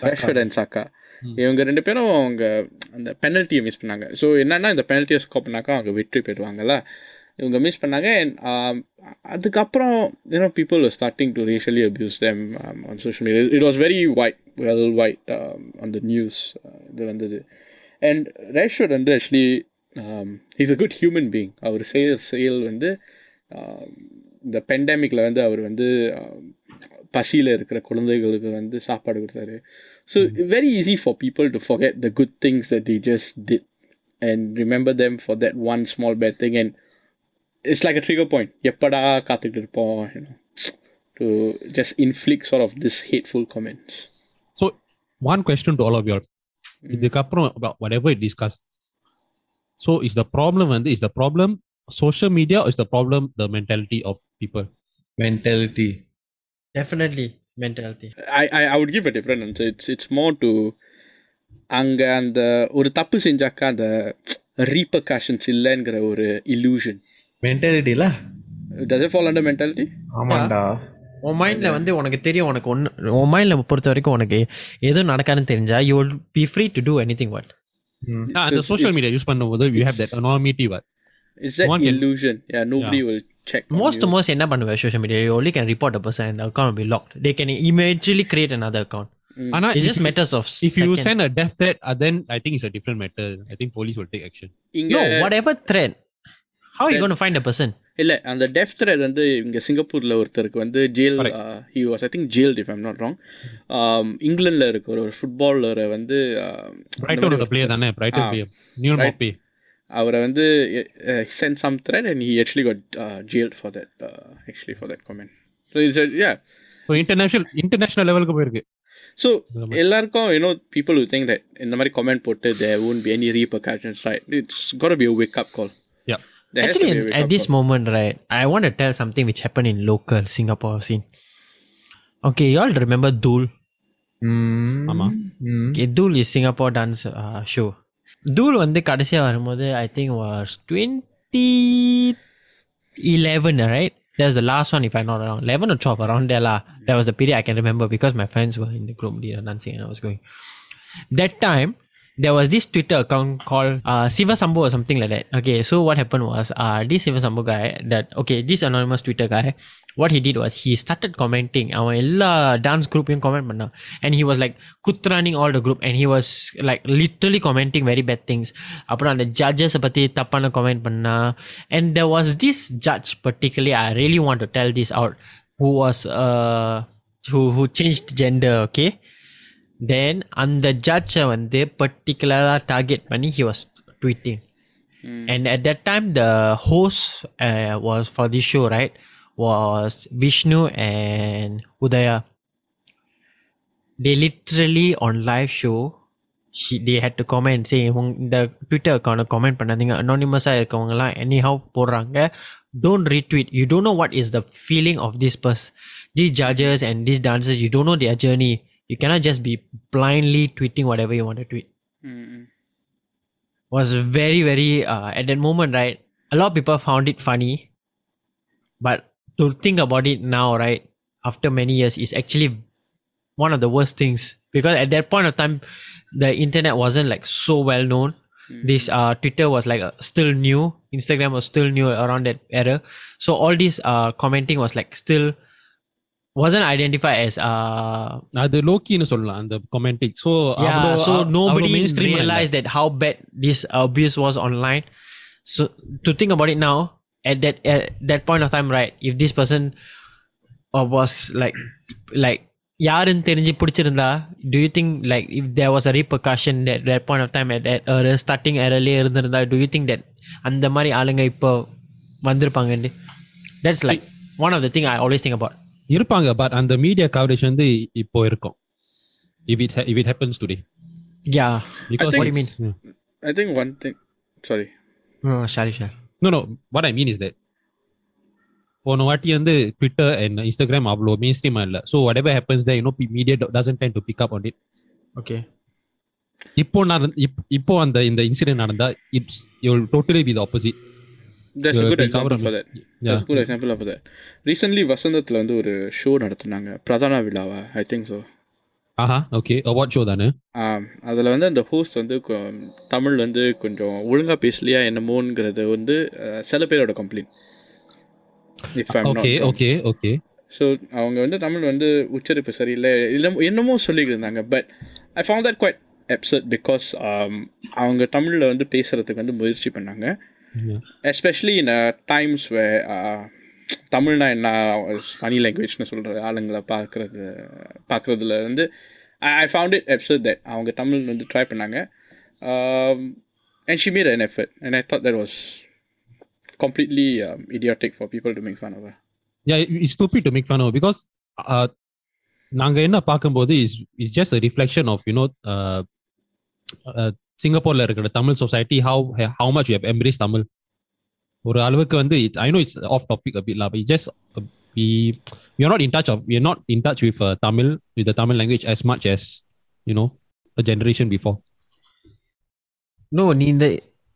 ரேஷ்ஃபர்ட் 0.09 0.41
அண்ட் 0.45 0.55
சாக்கா 0.59 0.83
ம். 0.85 0.93
இவங்க 1.42 1.62
ரெண்டு 1.70 1.84
பேரும் 1.88 2.12
அவங்க 2.20 2.44
அந்த 2.98 3.10
பெனல்ட்டியை 3.24 3.62
மிஸ் 3.68 3.82
பண்ணாங்க. 3.82 4.06
ஸோ 4.22 4.28
என்னென்னா 4.44 4.72
இந்த 4.76 4.86
பெனல்ட்டியை 4.92 5.20
ஸ்கோர் 5.26 5.46
பண்ணாக்கா 5.48 5.74
அவங்க 5.78 5.94
வெற்றி 6.00 6.22
பெறுவாங்கல்ல. 6.30 6.76
இவங்க 7.42 7.58
மிஸ் 7.66 7.80
பண்ணாங்க 7.84 8.10
um, 8.50 8.76
அதுக்கப்புறம் 9.36 9.96
you know 10.34 10.50
people 10.58 10.84
starting 10.96 11.32
to 11.38 11.44
racially 11.52 11.84
abuse 11.88 12.18
them 12.26 12.42
on 12.90 13.00
social 13.06 13.26
media 13.28 13.44
it 13.58 13.66
was 13.68 13.80
very 13.86 14.02
wide 14.22 14.40
well 14.66 14.92
wide 15.04 15.32
அந்த 15.86 16.00
நியூஸ் 16.12 16.40
இது 16.92 17.04
வந்தது. 17.12 17.40
அண்ட் 18.02 18.28
ரேஷ்வர்ட் 18.60 18.96
வந்து 18.98 19.14
actually 19.18 19.48
is 20.66 20.74
a 20.76 20.78
good 20.84 20.98
human 21.00 21.30
being 21.36 21.54
அவர் 21.70 21.86
செயல் 21.94 22.22
செயல் 22.32 22.60
வந்து 22.70 22.92
um, 23.52 23.90
இந்த 24.48 24.60
பெண்டமிக்கில் 24.72 25.26
வந்து 25.28 25.44
அவர் 25.48 25.64
வந்து 25.70 25.88
um, 26.20 26.44
பசியில் 27.18 27.56
இருக்கிற 27.56 27.80
குழந்தைகளுக்கு 27.88 28.50
வந்து 28.60 28.78
சாப்பாடு 28.88 29.18
கொடுத்தாரு. 29.20 29.58
So 30.13 30.19
very 30.55 30.71
easy 30.81 30.97
for 31.03 31.17
people 31.25 31.49
to 31.55 31.61
forget 31.71 31.95
the 32.05 32.11
good 32.21 32.35
things 32.45 32.69
that 32.73 32.85
they 32.89 32.99
just 33.11 33.31
did 33.51 33.65
and 34.29 34.41
remember 34.63 34.93
them 35.03 35.15
for 35.25 35.35
that 35.43 35.55
one 35.73 35.83
small 35.95 36.15
bad 36.23 36.37
thing 36.43 36.55
and 36.61 36.71
it's 37.65 37.83
like 37.87 37.99
a 38.01 38.05
trigger 38.07 38.27
point 38.35 38.51
எப்படா 38.71 39.01
காத்துக்கிட்டு 39.29 39.61
இருப்போம் 39.63 39.99
you 40.15 40.23
know 40.27 40.37
to 41.21 41.27
just 41.79 41.93
inflict 42.07 42.45
sort 42.53 42.63
of 42.67 42.73
this 42.85 42.97
hateful 43.11 43.45
comments 43.55 43.95
So, 44.59 44.67
one 45.21 45.43
question 45.49 45.73
to 45.79 45.83
all 45.87 45.97
of 46.01 46.07
you 46.09 46.15
all. 46.17 46.25
இதுக்கப்புறம் 46.97 47.47
about 47.59 47.77
whatever 47.83 48.09
it 48.15 48.21
discuss. 48.27 48.55
So, 49.81 49.91
is 50.07 50.15
the 50.21 50.27
problem 50.37 50.67
வந்து 50.75 50.91
is 50.97 51.03
the 51.07 51.13
problem 51.21 51.51
social 51.89 52.31
media 52.39 52.59
or 52.63 52.69
is 52.73 52.79
the 52.83 52.89
problem 52.95 53.23
the 53.43 53.49
mentality 53.57 54.01
of 54.11 54.17
people? 54.43 54.65
mentality 55.19 55.89
definitely 56.75 57.27
mentality 57.57 58.09
I, 58.41 58.47
I 58.59 58.65
I 58.73 58.77
would 58.81 58.93
give 58.97 59.07
a 59.11 59.15
different 59.17 59.43
answer 59.47 59.67
it's 59.73 59.87
it's 59.95 60.09
more 60.19 60.33
to 60.45 60.51
அங்கே 61.79 62.07
அந்த 62.21 62.41
ஒரு 62.79 62.89
தப்பு 62.99 63.19
செஞ்சாக்கா 63.25 63.65
அந்த 63.73 63.87
repercussions 64.75 65.49
இல்லைங்கிற 65.55 65.97
ஒரு 66.11 66.27
illusion 66.55 66.97
mentality 67.43 67.95
lah 68.03 68.13
does 68.93 69.03
it 69.07 69.13
fall 69.17 69.27
under 69.31 69.45
mentality 69.51 69.87
ஆமாண்டா 70.21 70.63
உன் 71.29 71.39
மைண்டில் 71.43 71.75
வந்து 71.77 71.91
உனக்கு 72.01 72.19
தெரியும் 72.27 72.49
உனக்கு 72.51 72.69
ஒன்று 72.73 73.13
உன் 73.21 73.31
மைண்டில் 73.35 73.65
பொறுத்த 73.71 73.89
வரைக்கும் 73.93 74.17
உனக்கு 74.19 74.39
எதுவும் 74.89 75.11
நடக்காதுன்னு 75.13 75.51
தெரிஞ்சா 75.53 75.79
you 75.89 75.97
will 76.01 76.13
be 76.37 76.45
free 76.53 76.67
to 76.77 76.83
do 76.89 76.95
any 77.05 77.17
thing 77.23 77.35
what 77.37 77.51
Ah, 78.03 78.43
அந்த 78.43 78.57
it's- 78.57 78.69
social 78.71 78.89
it's- 78.89 78.99
media 78.99 79.13
use 79.15 79.29
பண்ணும்போது 79.31 79.65
you 79.77 79.83
have 79.89 79.99
that 80.03 80.15
anonymity 80.19 80.67
what 80.73 80.85
It's 81.41 81.57
that 81.61 81.71
One 81.73 81.81
can- 81.81 81.91
illusion. 81.93 82.35
Yeah, 82.53 82.65
nobody 82.73 83.01
will 83.07 83.19
check. 83.48 83.64
Most 83.80 84.04
you. 84.04 84.10
Most 84.14 84.30
என்ன 84.30 84.48
பண்ணுவேன் 84.48 84.80
social 84.82 85.04
media 85.06 85.20
you 85.22 85.34
only 85.38 85.52
can 85.52 85.66
report 85.66 85.96
a 85.96 86.04
person 86.08 86.26
and 86.26 86.40
the 86.40 86.48
account 86.48 86.70
will 86.70 86.80
be 86.82 86.88
locked 86.88 87.14
they 87.26 87.34
can 87.34 87.50
immediately 87.64 88.26
create 88.26 88.52
another 88.52 88.82
account 88.88 89.10
ஆனா 89.56 89.68
it's 89.70 89.82
if 89.82 89.88
just 89.88 90.00
you- 90.00 90.06
matters 90.08 90.32
of 90.34 90.44
if 90.68 90.74
you 90.78 90.88
seconds. 90.88 91.06
send 91.08 91.22
a 91.22 91.30
death 91.40 91.54
threat 91.60 91.78
uh, 91.82 91.96
then 92.04 92.16
i 92.30 92.40
think 92.40 92.54
it's 92.56 92.68
a 92.72 92.74
different 92.78 93.00
matter 93.00 93.28
i 93.52 93.58
think 93.60 93.72
police 93.74 93.98
will 94.00 94.12
take 94.16 94.26
action 94.32 94.50
இங்க 94.76 94.94
no 94.96 95.04
whatever 95.24 95.54
threat 95.72 95.94
how 96.76 96.86
are 96.86 96.94
you 96.94 97.00
going 97.00 97.16
to 97.18 97.22
find 97.26 97.38
a 97.38 97.46
person 97.50 97.72
இல்ல 98.00 98.22
அந்த 98.24 98.46
def 98.52 98.72
thread 98.78 99.00
வந்து 99.00 99.24
இங்க 99.38 99.60
சிங்கப்பூர்ல 99.60 100.14
ஒருத்தருக்கு 100.22 100.60
வந்து 100.60 100.92
jail 100.98 101.20
he 101.74 101.82
was 101.90 102.04
I 102.04 102.10
think 102.14 102.30
jailed 102.38 102.60
if 102.62 102.72
I'm 102.72 102.82
not 102.82 103.02
wrong 103.04 103.18
இங்கிலாந்துல 104.30 104.68
இருக்க 104.68 104.92
ஒரு 104.96 105.12
ஃபுட்பாலரை 105.20 105.86
வந்து 105.88 106.18
uh, 109.93 110.01
அந்த 110.01 110.11
பிரைட்டனோட 110.11 110.35
மாதிரி 110.35 110.47
பிளேயர் 110.49 111.19
தானே 111.19 111.31
Brayton 111.31 111.31
Ah. 111.31 111.31
Player 111.31 111.31
new 111.31 111.31
Right. 111.31 111.31
மாப்பி 111.31 111.31
அவரை 111.31 111.31
வந்து 111.31 111.33
send 111.39 111.61
some 111.63 111.77
thread 111.87 112.09
and 112.11 112.25
he 112.27 112.35
actually 112.43 112.65
God 112.69 112.83
jailed 113.35 113.57
for 113.59 113.73
that 113.77 113.93
actually 114.51 114.77
for 114.79 114.91
that 114.93 115.05
comment 115.11 115.33
so 115.75 115.79
it's 115.87 116.01
yeah 116.23 116.33
so 116.89 116.95
international 117.03 117.47
international 117.63 118.09
லெவலுக்கு 118.11 118.37
போயிருக்கு 118.39 118.63
ஸோ 119.23 119.29
எல்லாருக்கும் 119.83 120.29
you know 120.35 120.51
people 120.77 120.97
will 120.99 121.11
think 121.15 121.29
that 121.31 121.45
இந்த 121.65 121.75
மாதிரி 121.79 121.93
comment 121.99 122.25
போட்டு 122.27 122.49
தேர் 122.63 122.81
won't 122.85 123.03
be 123.07 123.13
any 123.17 123.31
repercussions 123.39 124.01
right 124.09 124.23
it's 124.41 124.61
got 124.83 124.91
to 124.95 124.99
be 125.03 125.09
a 125.13 125.17
wake 125.23 125.39
up 125.43 125.51
call 125.59 125.71
Yeah. 126.09 126.21
There 126.55 126.63
has 126.65 126.69
actually 126.69 126.91
to 126.91 126.95
be 126.95 126.99
a 126.99 127.01
in- 127.01 127.07
wake 127.09 127.17
at 127.19 127.25
up 127.25 127.33
this 127.35 127.45
call. 127.47 127.55
moment 127.57 127.87
right 127.97 128.19
i 128.41 128.47
want 128.53 128.65
to 128.69 128.73
tell 128.81 128.93
something 129.01 129.25
which 129.31 129.41
happened 129.47 129.69
in 129.73 129.79
local 129.93 130.23
singapore 130.37 130.77
scene 130.87 131.05
okay 132.25 132.49
you 132.53 132.61
all 132.63 132.75
remember 132.85 133.11
Dul? 133.27 133.45
ஆமா. 134.93 135.07
Okay, 135.67 135.87
Dul 135.97 136.15
is 136.17 136.29
Singapore 136.37 136.71
dance 136.71 137.03
uh, 137.13 137.43
show. 137.47 137.67
Dul 138.37 138.55
வந்து 138.65 138.81
கடைசியா 138.89 139.21
வரும்போது 139.29 139.65
I 139.85 139.87
think 139.97 140.11
was 140.23 140.49
2011 140.69 142.17
right? 143.77 143.95
That 144.19 144.27
was 144.31 144.37
the 144.41 144.47
last 144.53 144.71
one 144.77 144.85
if 144.89 144.95
I'm 144.99 145.07
not 145.11 145.21
wrong. 145.25 145.41
11 145.43 145.71
or 145.73 145.77
12 145.77 146.01
around 146.07 146.27
there 146.31 146.45
lah. 146.49 146.61
That 146.87 146.97
was 146.99 147.07
the 147.11 147.17
period 147.19 147.37
I 147.37 147.45
can 147.49 147.57
remember 147.63 147.87
because 147.97 148.15
my 148.23 148.27
friends 148.27 148.55
were 148.63 148.73
in 148.79 148.87
the 148.91 148.97
group 149.01 149.15
they 149.23 149.33
were 149.37 149.47
dancing 149.51 149.75
and 149.77 149.85
I 149.85 149.89
was 149.95 150.01
going. 150.07 150.19
That 151.21 151.35
time 151.41 151.71
there 152.19 152.35
was 152.35 152.49
this 152.49 152.67
Twitter 152.67 152.97
account 152.97 153.45
called 153.45 153.81
uh, 153.85 154.09
Siva 154.09 154.33
Sambu 154.33 154.59
or 154.67 154.71
something 154.71 154.99
like 154.99 155.11
that. 155.11 155.27
Okay, 155.33 155.63
so 155.63 155.83
what 155.83 155.97
happened 155.97 156.25
was 156.27 156.53
uh, 156.57 156.83
this 156.89 157.05
Siva 157.05 157.19
Sambu 157.19 157.47
guy 157.47 157.81
that 157.85 158.13
okay, 158.17 158.43
this 158.43 158.63
anonymous 158.63 159.03
Twitter 159.03 159.29
guy, 159.29 159.55
what 159.95 160.11
he 160.11 160.19
did 160.19 160.37
was 160.37 160.55
he 160.63 160.73
started 160.83 161.13
commenting 161.17 161.69
அவன் 161.79 161.97
எல்லா 162.03 162.31
dance 162.67 162.91
குரூப்பையும் 162.93 163.23
comment 163.27 163.47
பண்ணான் 163.51 163.73
and 164.03 164.15
he 164.19 164.25
was 164.29 164.39
like 164.43 164.55
குத்துறானிங் 164.89 165.39
all 165.41 165.53
the 165.57 165.63
group 165.67 165.81
and 165.87 165.95
he 165.97 166.07
was 166.15 166.27
like 166.69 166.83
literally 167.01 167.41
commenting 167.47 167.85
very 167.85 168.05
bad 168.11 168.27
things 168.31 168.51
அப்புறம் 168.87 169.13
அந்த 169.15 169.27
ஜட்ஜஸை 169.41 169.81
பற்றி 169.87 170.05
தப்பான 170.19 170.51
comment 170.59 170.85
பண்ணா 170.89 171.17
and 171.71 171.95
there 171.99 172.11
was 172.17 172.37
this 172.45 172.61
judge 172.87 173.11
particularly 173.29 173.75
I 173.87 173.93
really 174.03 174.23
want 174.29 174.41
to 174.41 174.47
tell 174.59 174.73
this 174.81 174.93
out 174.93 175.15
who 175.59 175.71
was 175.83 176.01
uh, 176.23 176.77
who 177.31 177.43
who 177.57 177.65
changed 177.81 178.17
gender 178.23 178.57
okay 179.73 179.87
then 179.93 180.15
அந்த 180.43 180.73
ஜட்ஜை 180.87 181.23
வந்து 181.35 181.61
பர்டிகுலராக 181.81 182.61
target 182.73 183.05
பண்ணி 183.13 183.29
he 183.31 183.45
was 183.51 183.61
tweeting 184.03 184.41
and 185.33 185.43
at 185.49 185.61
that 185.67 185.81
time 185.89 186.07
the 186.13 186.31
host 186.67 187.03
uh, 187.49 187.75
was 187.81 188.05
for 188.17 188.27
this 188.29 188.47
show 188.53 188.65
right 188.69 188.95
was 189.39 189.95
vishnu 190.25 190.61
and 190.87 191.53
udaya 191.87 192.17
they 193.99 194.15
literally 194.17 194.95
on 194.97 195.25
live 195.25 195.51
show 195.51 195.79
she, 196.55 196.79
they 196.79 196.99
had 196.99 197.15
to 197.21 197.25
comment 197.33 197.63
say 197.73 197.81
"உங்க- 197.91 198.17
இந்த 198.25 198.37
Twitter 198.69 198.95
account 198.99 199.31
comment 199.35 199.59
பண்ணாதீங்க 199.61 199.95
அனானிமஸாக 200.03 200.59
இருக்கவங்கலாம் 200.61 201.15
anyhow 201.25 201.55
போடுறாங்க 201.77 202.19
don't 202.85 203.07
retweet 203.15 203.49
you 203.59 203.67
don't 203.73 203.87
know 203.89 203.97
what 204.03 204.13
is 204.23 204.29
the 204.37 204.43
feeling 204.67 204.99
of 205.07 205.13
this 205.25 205.37
person 205.47 205.69
these 206.19 206.33
judges 206.43 206.79
and 206.89 207.07
these 207.09 207.23
dancers 207.29 207.59
you 207.65 207.71
don't 207.77 207.89
know 207.91 207.99
their 208.05 208.17
journey 208.25 208.53
you 208.94 208.98
cannot 209.04 209.24
just 209.26 209.42
be 209.42 209.54
blindly 209.98 210.48
tweeting 210.50 210.86
whatever 210.86 211.14
you 211.18 211.26
want 211.26 211.40
to 211.40 211.46
tweet. 211.46 211.70
Mm, 212.06 212.48
was 213.74 213.94
very 213.94 214.42
very 214.48 214.86
uh, 214.86 215.10
at 215.10 215.26
that 215.28 215.40
moment 215.46 215.74
right 215.74 216.04
a 216.32 216.36
lot 216.36 216.48
of 216.52 216.56
people 216.56 216.78
found 216.78 217.10
it 217.10 217.22
funny. 217.22 217.72
But 218.82 219.12
to 219.38 219.54
think 219.54 219.80
about 219.80 220.08
it 220.08 220.22
now 220.22 220.58
right 220.58 220.90
after 221.26 221.50
many 221.50 221.74
years 221.74 221.98
is 221.98 222.14
actually 222.14 222.58
one 223.36 223.54
of 223.54 223.62
the 223.62 223.70
worst 223.70 223.98
things. 223.98 224.36
Because 224.52 224.78
at 224.78 224.90
that 224.92 225.10
point 225.10 225.28
of 225.28 225.36
time 225.38 225.62
the 226.12 226.36
internet 226.36 226.78
wasn't 226.78 227.10
like 227.10 227.26
so 227.26 227.60
well 227.60 227.86
known. 227.86 228.16
This 228.66 228.90
uh 228.90 229.16
twitter 229.16 229.50
was 229.50 229.66
like 229.66 229.82
uh, 229.82 229.92
still 230.02 230.34
new. 230.34 230.74
Instagram 230.94 231.32
was 231.32 231.46
still 231.46 231.70
new 231.70 231.90
around 231.90 232.28
that 232.28 232.40
era. 232.52 232.82
So 233.18 233.36
all 233.36 233.56
this 233.58 233.80
uh 233.84 234.12
commenting 234.12 234.60
was 234.60 234.76
like 234.76 234.96
still 234.96 235.34
wasn't 236.37 236.65
identified 236.75 237.19
as 237.27 237.37
uh 237.51 238.09
அது 238.45 238.59
லோக்கின்னு 238.69 239.07
சொல்லலாம் 239.13 239.41
அந்த 239.43 239.57
commenting 239.75 240.15
so 240.25 240.33
yeah 240.67 240.83
so 241.07 241.15
nobody 241.39 241.71
realized 242.09 242.53
that 242.57 242.67
how 242.77 242.87
bad 243.03 243.17
this 243.47 243.61
abuse 243.85 244.17
was 244.25 244.37
online 244.47 244.85
so 245.55 245.65
to 246.07 246.13
think 246.21 246.33
about 246.37 246.51
it 246.55 246.61
now 246.69 246.77
at 247.31 247.39
that 247.45 247.57
at 247.75 247.83
that 248.11 248.23
point 248.29 248.43
of 248.47 248.51
time 248.57 248.69
right 248.79 248.93
if 249.09 249.15
this 249.23 249.33
person 249.39 249.63
uh, 250.77 250.87
was 250.97 251.15
like 251.43 251.57
like 252.27 252.43
யாருன்னு 252.81 253.23
தெரிஞ்சு 253.29 253.53
பிடிச்சிருந்தா 253.61 254.09
do 254.53 254.59
you 254.65 254.69
think 254.77 254.91
like 255.13 255.27
if 255.39 255.47
there 255.59 255.71
was 255.77 255.85
a 255.91 255.93
repercussion 255.99 256.57
at 256.75 256.83
that 256.91 257.03
point 257.09 257.23
of 257.25 257.31
time 257.37 257.49
at 257.57 257.63
that 257.69 257.89
uh, 257.93 258.17
starting 258.25 258.57
early 258.65 258.93
இருந்திருந்தா 259.01 259.41
do 259.53 259.57
you 259.63 259.69
think 259.75 259.87
that 259.91 260.03
அந்த 260.49 260.67
மாதிரி 260.75 260.91
ஆளுங்க 260.99 261.23
இப்போ 261.33 261.51
வந்திருப்பாங்கன்னு 262.29 262.91
that's 263.65 263.83
like 263.91 264.03
one 264.47 264.53
of 264.57 264.63
the 264.65 264.71
thing 264.75 264.85
I 264.95 264.99
always 265.05 265.23
think 265.25 265.37
about 265.39 265.55
இருப்பாங்க 265.93 266.35
but 266.35 266.53
அந்த 266.53 266.77
media 266.79 267.07
coverage 267.13 267.45
வந்து 267.45 267.67
இப்போ 267.97 268.27
இருக்கும் 268.27 268.57
if 269.47 269.61
it 269.61 269.73
ha- 269.73 269.87
if 269.87 269.97
it 269.97 270.07
happens 270.07 270.37
today 270.39 270.59
yeah 271.33 271.55
because 271.91 272.15
think- 272.15 272.27
it's- 272.33 272.51
What 272.51 272.59
do 272.59 272.65
you 272.65 272.73
Hmm. 272.75 272.75
I 273.23 273.33
think 273.33 273.51
one 273.57 273.71
thing. 273.75 273.95
Sorry. 274.45 274.67
uh, 275.23 275.47
sorry 275.49 275.73
sure 275.73 275.93
no 276.23 276.31
no 276.31 276.41
what 276.73 276.85
I 276.85 276.93
mean 276.93 277.09
is 277.09 277.19
that 277.19 277.35
போன 278.87 279.05
வாட்டி 279.05 279.31
வந்து 279.33 279.55
Twitter 279.79 280.13
and 280.23 280.41
Instagram 280.41 280.89
அவ்வளோ 280.89 281.15
main 281.19 281.37
ஸ்ட்ரீமா 281.39 281.63
இல்லை 281.63 281.81
so 281.91 281.97
whatever 282.05 282.33
happens 282.33 282.63
there 282.65 282.77
you 282.77 282.85
know 282.87 282.95
media 283.17 283.37
doesn't 283.57 283.79
tend 283.83 283.95
to 283.95 284.03
pick 284.03 284.21
up 284.25 284.33
on 284.33 284.45
it 284.45 284.57
okay 285.15 285.41
இப்போ 286.57 286.81
நடந்த 286.85 287.15
இப்- 287.19 287.45
இப்போ 287.51 287.75
அந்த 287.81 287.99
இந்த 288.05 288.23
இன்சிடென்ட் 288.23 288.63
நடந்தா 288.65 288.87
it's 289.11 289.41
you 289.63 289.73
totally 289.95 290.23
be 290.25 290.33
the 290.33 290.41
opposite 290.45 290.79
That's 291.56 291.78
a 291.78 291.82
Yeah, 291.82 291.90
good 291.90 292.00
we 292.00 292.06
example 292.06 292.30
covered 292.30 292.44
for 292.44 292.52
it. 292.52 292.56
that. 292.56 292.66
That's 293.02 293.22
a 293.22 293.26
good 293.26 293.40
example 293.42 293.72
of 293.72 293.82
that. 293.90 294.00
Recently, 294.50 294.84
வசந்தத்தில் 294.92 295.40
வந்து 295.42 295.56
ஒரு 295.62 295.74
ஷோ 296.00 296.12
நடத்துனாங்க. 296.24 296.70
பிரதான 296.88 297.20
விழாவா 297.28 297.60
I 297.82 297.84
think 297.92 298.08
so 298.12 298.20
Aha 298.98 299.18
okay 299.38 299.56
award 299.72 299.94
show 299.96 300.02
தானே? 300.10 300.28
அதில் 301.12 301.32
வந்து 301.34 301.48
அந்த 301.52 301.62
ஹோஸ்ட் 301.70 301.96
வந்து 302.02 302.16
தமிழ் 302.88 303.16
வந்து 303.24 303.44
கொஞ்சம் 303.64 303.96
ஒழுங்காக 304.12 304.38
பேசலையா 304.46 304.82
என்னமோங்கிறது 304.90 305.64
வந்து 305.76 305.96
சில 306.50 306.66
பேரோட 306.72 306.94
complaint 307.00 307.32
if 308.82 308.94
I'm 309.00 309.10
okay 309.14 309.32
okay 309.50 309.70
okay 309.92 310.12
so 310.52 310.66
அவங்க 311.02 311.18
வந்து 311.26 311.38
தமிழ் 311.46 311.64
வந்து 311.72 311.88
உச்சரிப்பு 312.18 312.52
சரியில்லை. 312.60 312.92
இல்லை 313.16 313.30
என்னமோ 313.50 313.78
சொல்லிட்டு 313.88 314.14
இருந்தாங்க 314.14 314.42
but 314.54 314.68
I 315.20 315.24
found 315.28 315.48
that 315.50 315.60
quite 315.64 315.80
upset 316.10 316.48
because 316.56 316.88
அவங்க 317.84 318.06
தமிழில் 318.18 318.52
வந்து 318.52 318.68
பேசுகிறதுக்கு 318.76 319.24
வந்து 319.24 319.40
முயற்சி 319.42 319.70
பண்ணாங்க. 319.70 320.06
எஸ்பெஷலி 321.11 321.55
இன் 321.63 321.75
டைம்ஸ் 322.05 322.47
வே 322.57 322.67
தமிழ்னா 323.95 324.29
என்ன 324.37 324.49
ஃபனி 325.11 325.39
லாங்குவேஜ்னு 325.45 325.89
சொல்கிற 325.91 326.21
ஆளுங்களை 326.29 326.61
பார்க்குறது 326.75 327.25
பார்க்குறதுல 327.93 328.37
வந்து 328.43 328.65
ஐ 329.23 329.47
ஃபவுண்ட் 329.53 329.77
இட் 329.79 329.89
எப்சட் 329.97 330.25
தட் 330.29 330.43
அவங்க 330.55 330.71
தமிழ் 330.83 331.09
வந்து 331.13 331.27
ட்ரை 331.33 331.45
பண்ணாங்க 331.51 331.79
and 333.69 333.83
she 333.85 333.93
made 333.97 334.11
an 334.15 334.27
effort 334.29 334.53
and 334.65 334.77
I 334.81 334.83
thought 334.93 335.07
that 335.09 335.19
was 335.23 335.39
completely 336.61 337.23
um, 337.23 337.41
idiotic 337.51 337.93
for 337.95 338.07
people 338.09 338.33
to 338.35 338.41
make 338.41 338.59
fun 338.59 338.73
of 338.75 338.83
her. 338.83 338.95
yeah 339.47 339.59
it's 339.77 339.93
stupid 339.93 340.23
to 340.25 340.31
make 340.37 340.47
fun 340.47 340.61
of 340.61 340.71
because 340.79 340.99
uh, 341.39 341.69
நாங்க 342.53 342.79
என்ன 342.81 342.99
பார்க்கும்போது 343.09 343.55
is 343.63 343.75
is 344.03 344.13
just 344.19 344.35
reflection 344.45 344.89
of 344.93 345.03
you know 345.09 345.25
சிங்கப்பூர்ல 347.44 347.86
இருக்கிற 347.88 348.10
Tamil 348.20 348.40
society 348.42 348.80
how 348.88 349.06
how 349.40 349.54
much 349.58 349.72
you 349.72 349.78
embrace 349.94 350.24
Tamil 350.26 350.44
ஒரு 351.46 351.60
அளவுக்கு 351.64 351.96
வந்து 351.98 352.18
it's 352.26 352.42
I 352.44 352.50
know 352.56 352.60
it's 352.60 352.78
off 352.96 353.08
topic 353.14 353.38
a bit 353.42 353.62
law 353.64 353.70
but 353.70 353.88
just 353.94 354.10
we 354.76 354.86
we 355.58 355.64
are 355.66 355.72
not 355.74 355.82
in 355.82 355.92
touch 355.96 356.10
of 356.10 356.20
we 356.30 356.36
are 356.36 356.46
not 356.48 356.60
in 356.68 356.80
touch 356.86 357.02
with 357.06 357.20
uh, 357.22 357.34
Tamil 357.44 357.68
with 357.98 358.06
the 358.10 358.16
Tamil 358.20 358.38
language 358.42 358.64
as 358.66 358.80
much 358.92 359.04
as 359.06 359.24
you 359.88 359.96
know 359.98 360.06
a 360.58 360.64
generation 360.70 361.08
before. 361.16 361.36
No 363.12 363.24
நீ 363.34 363.46
இந்த 363.46 363.66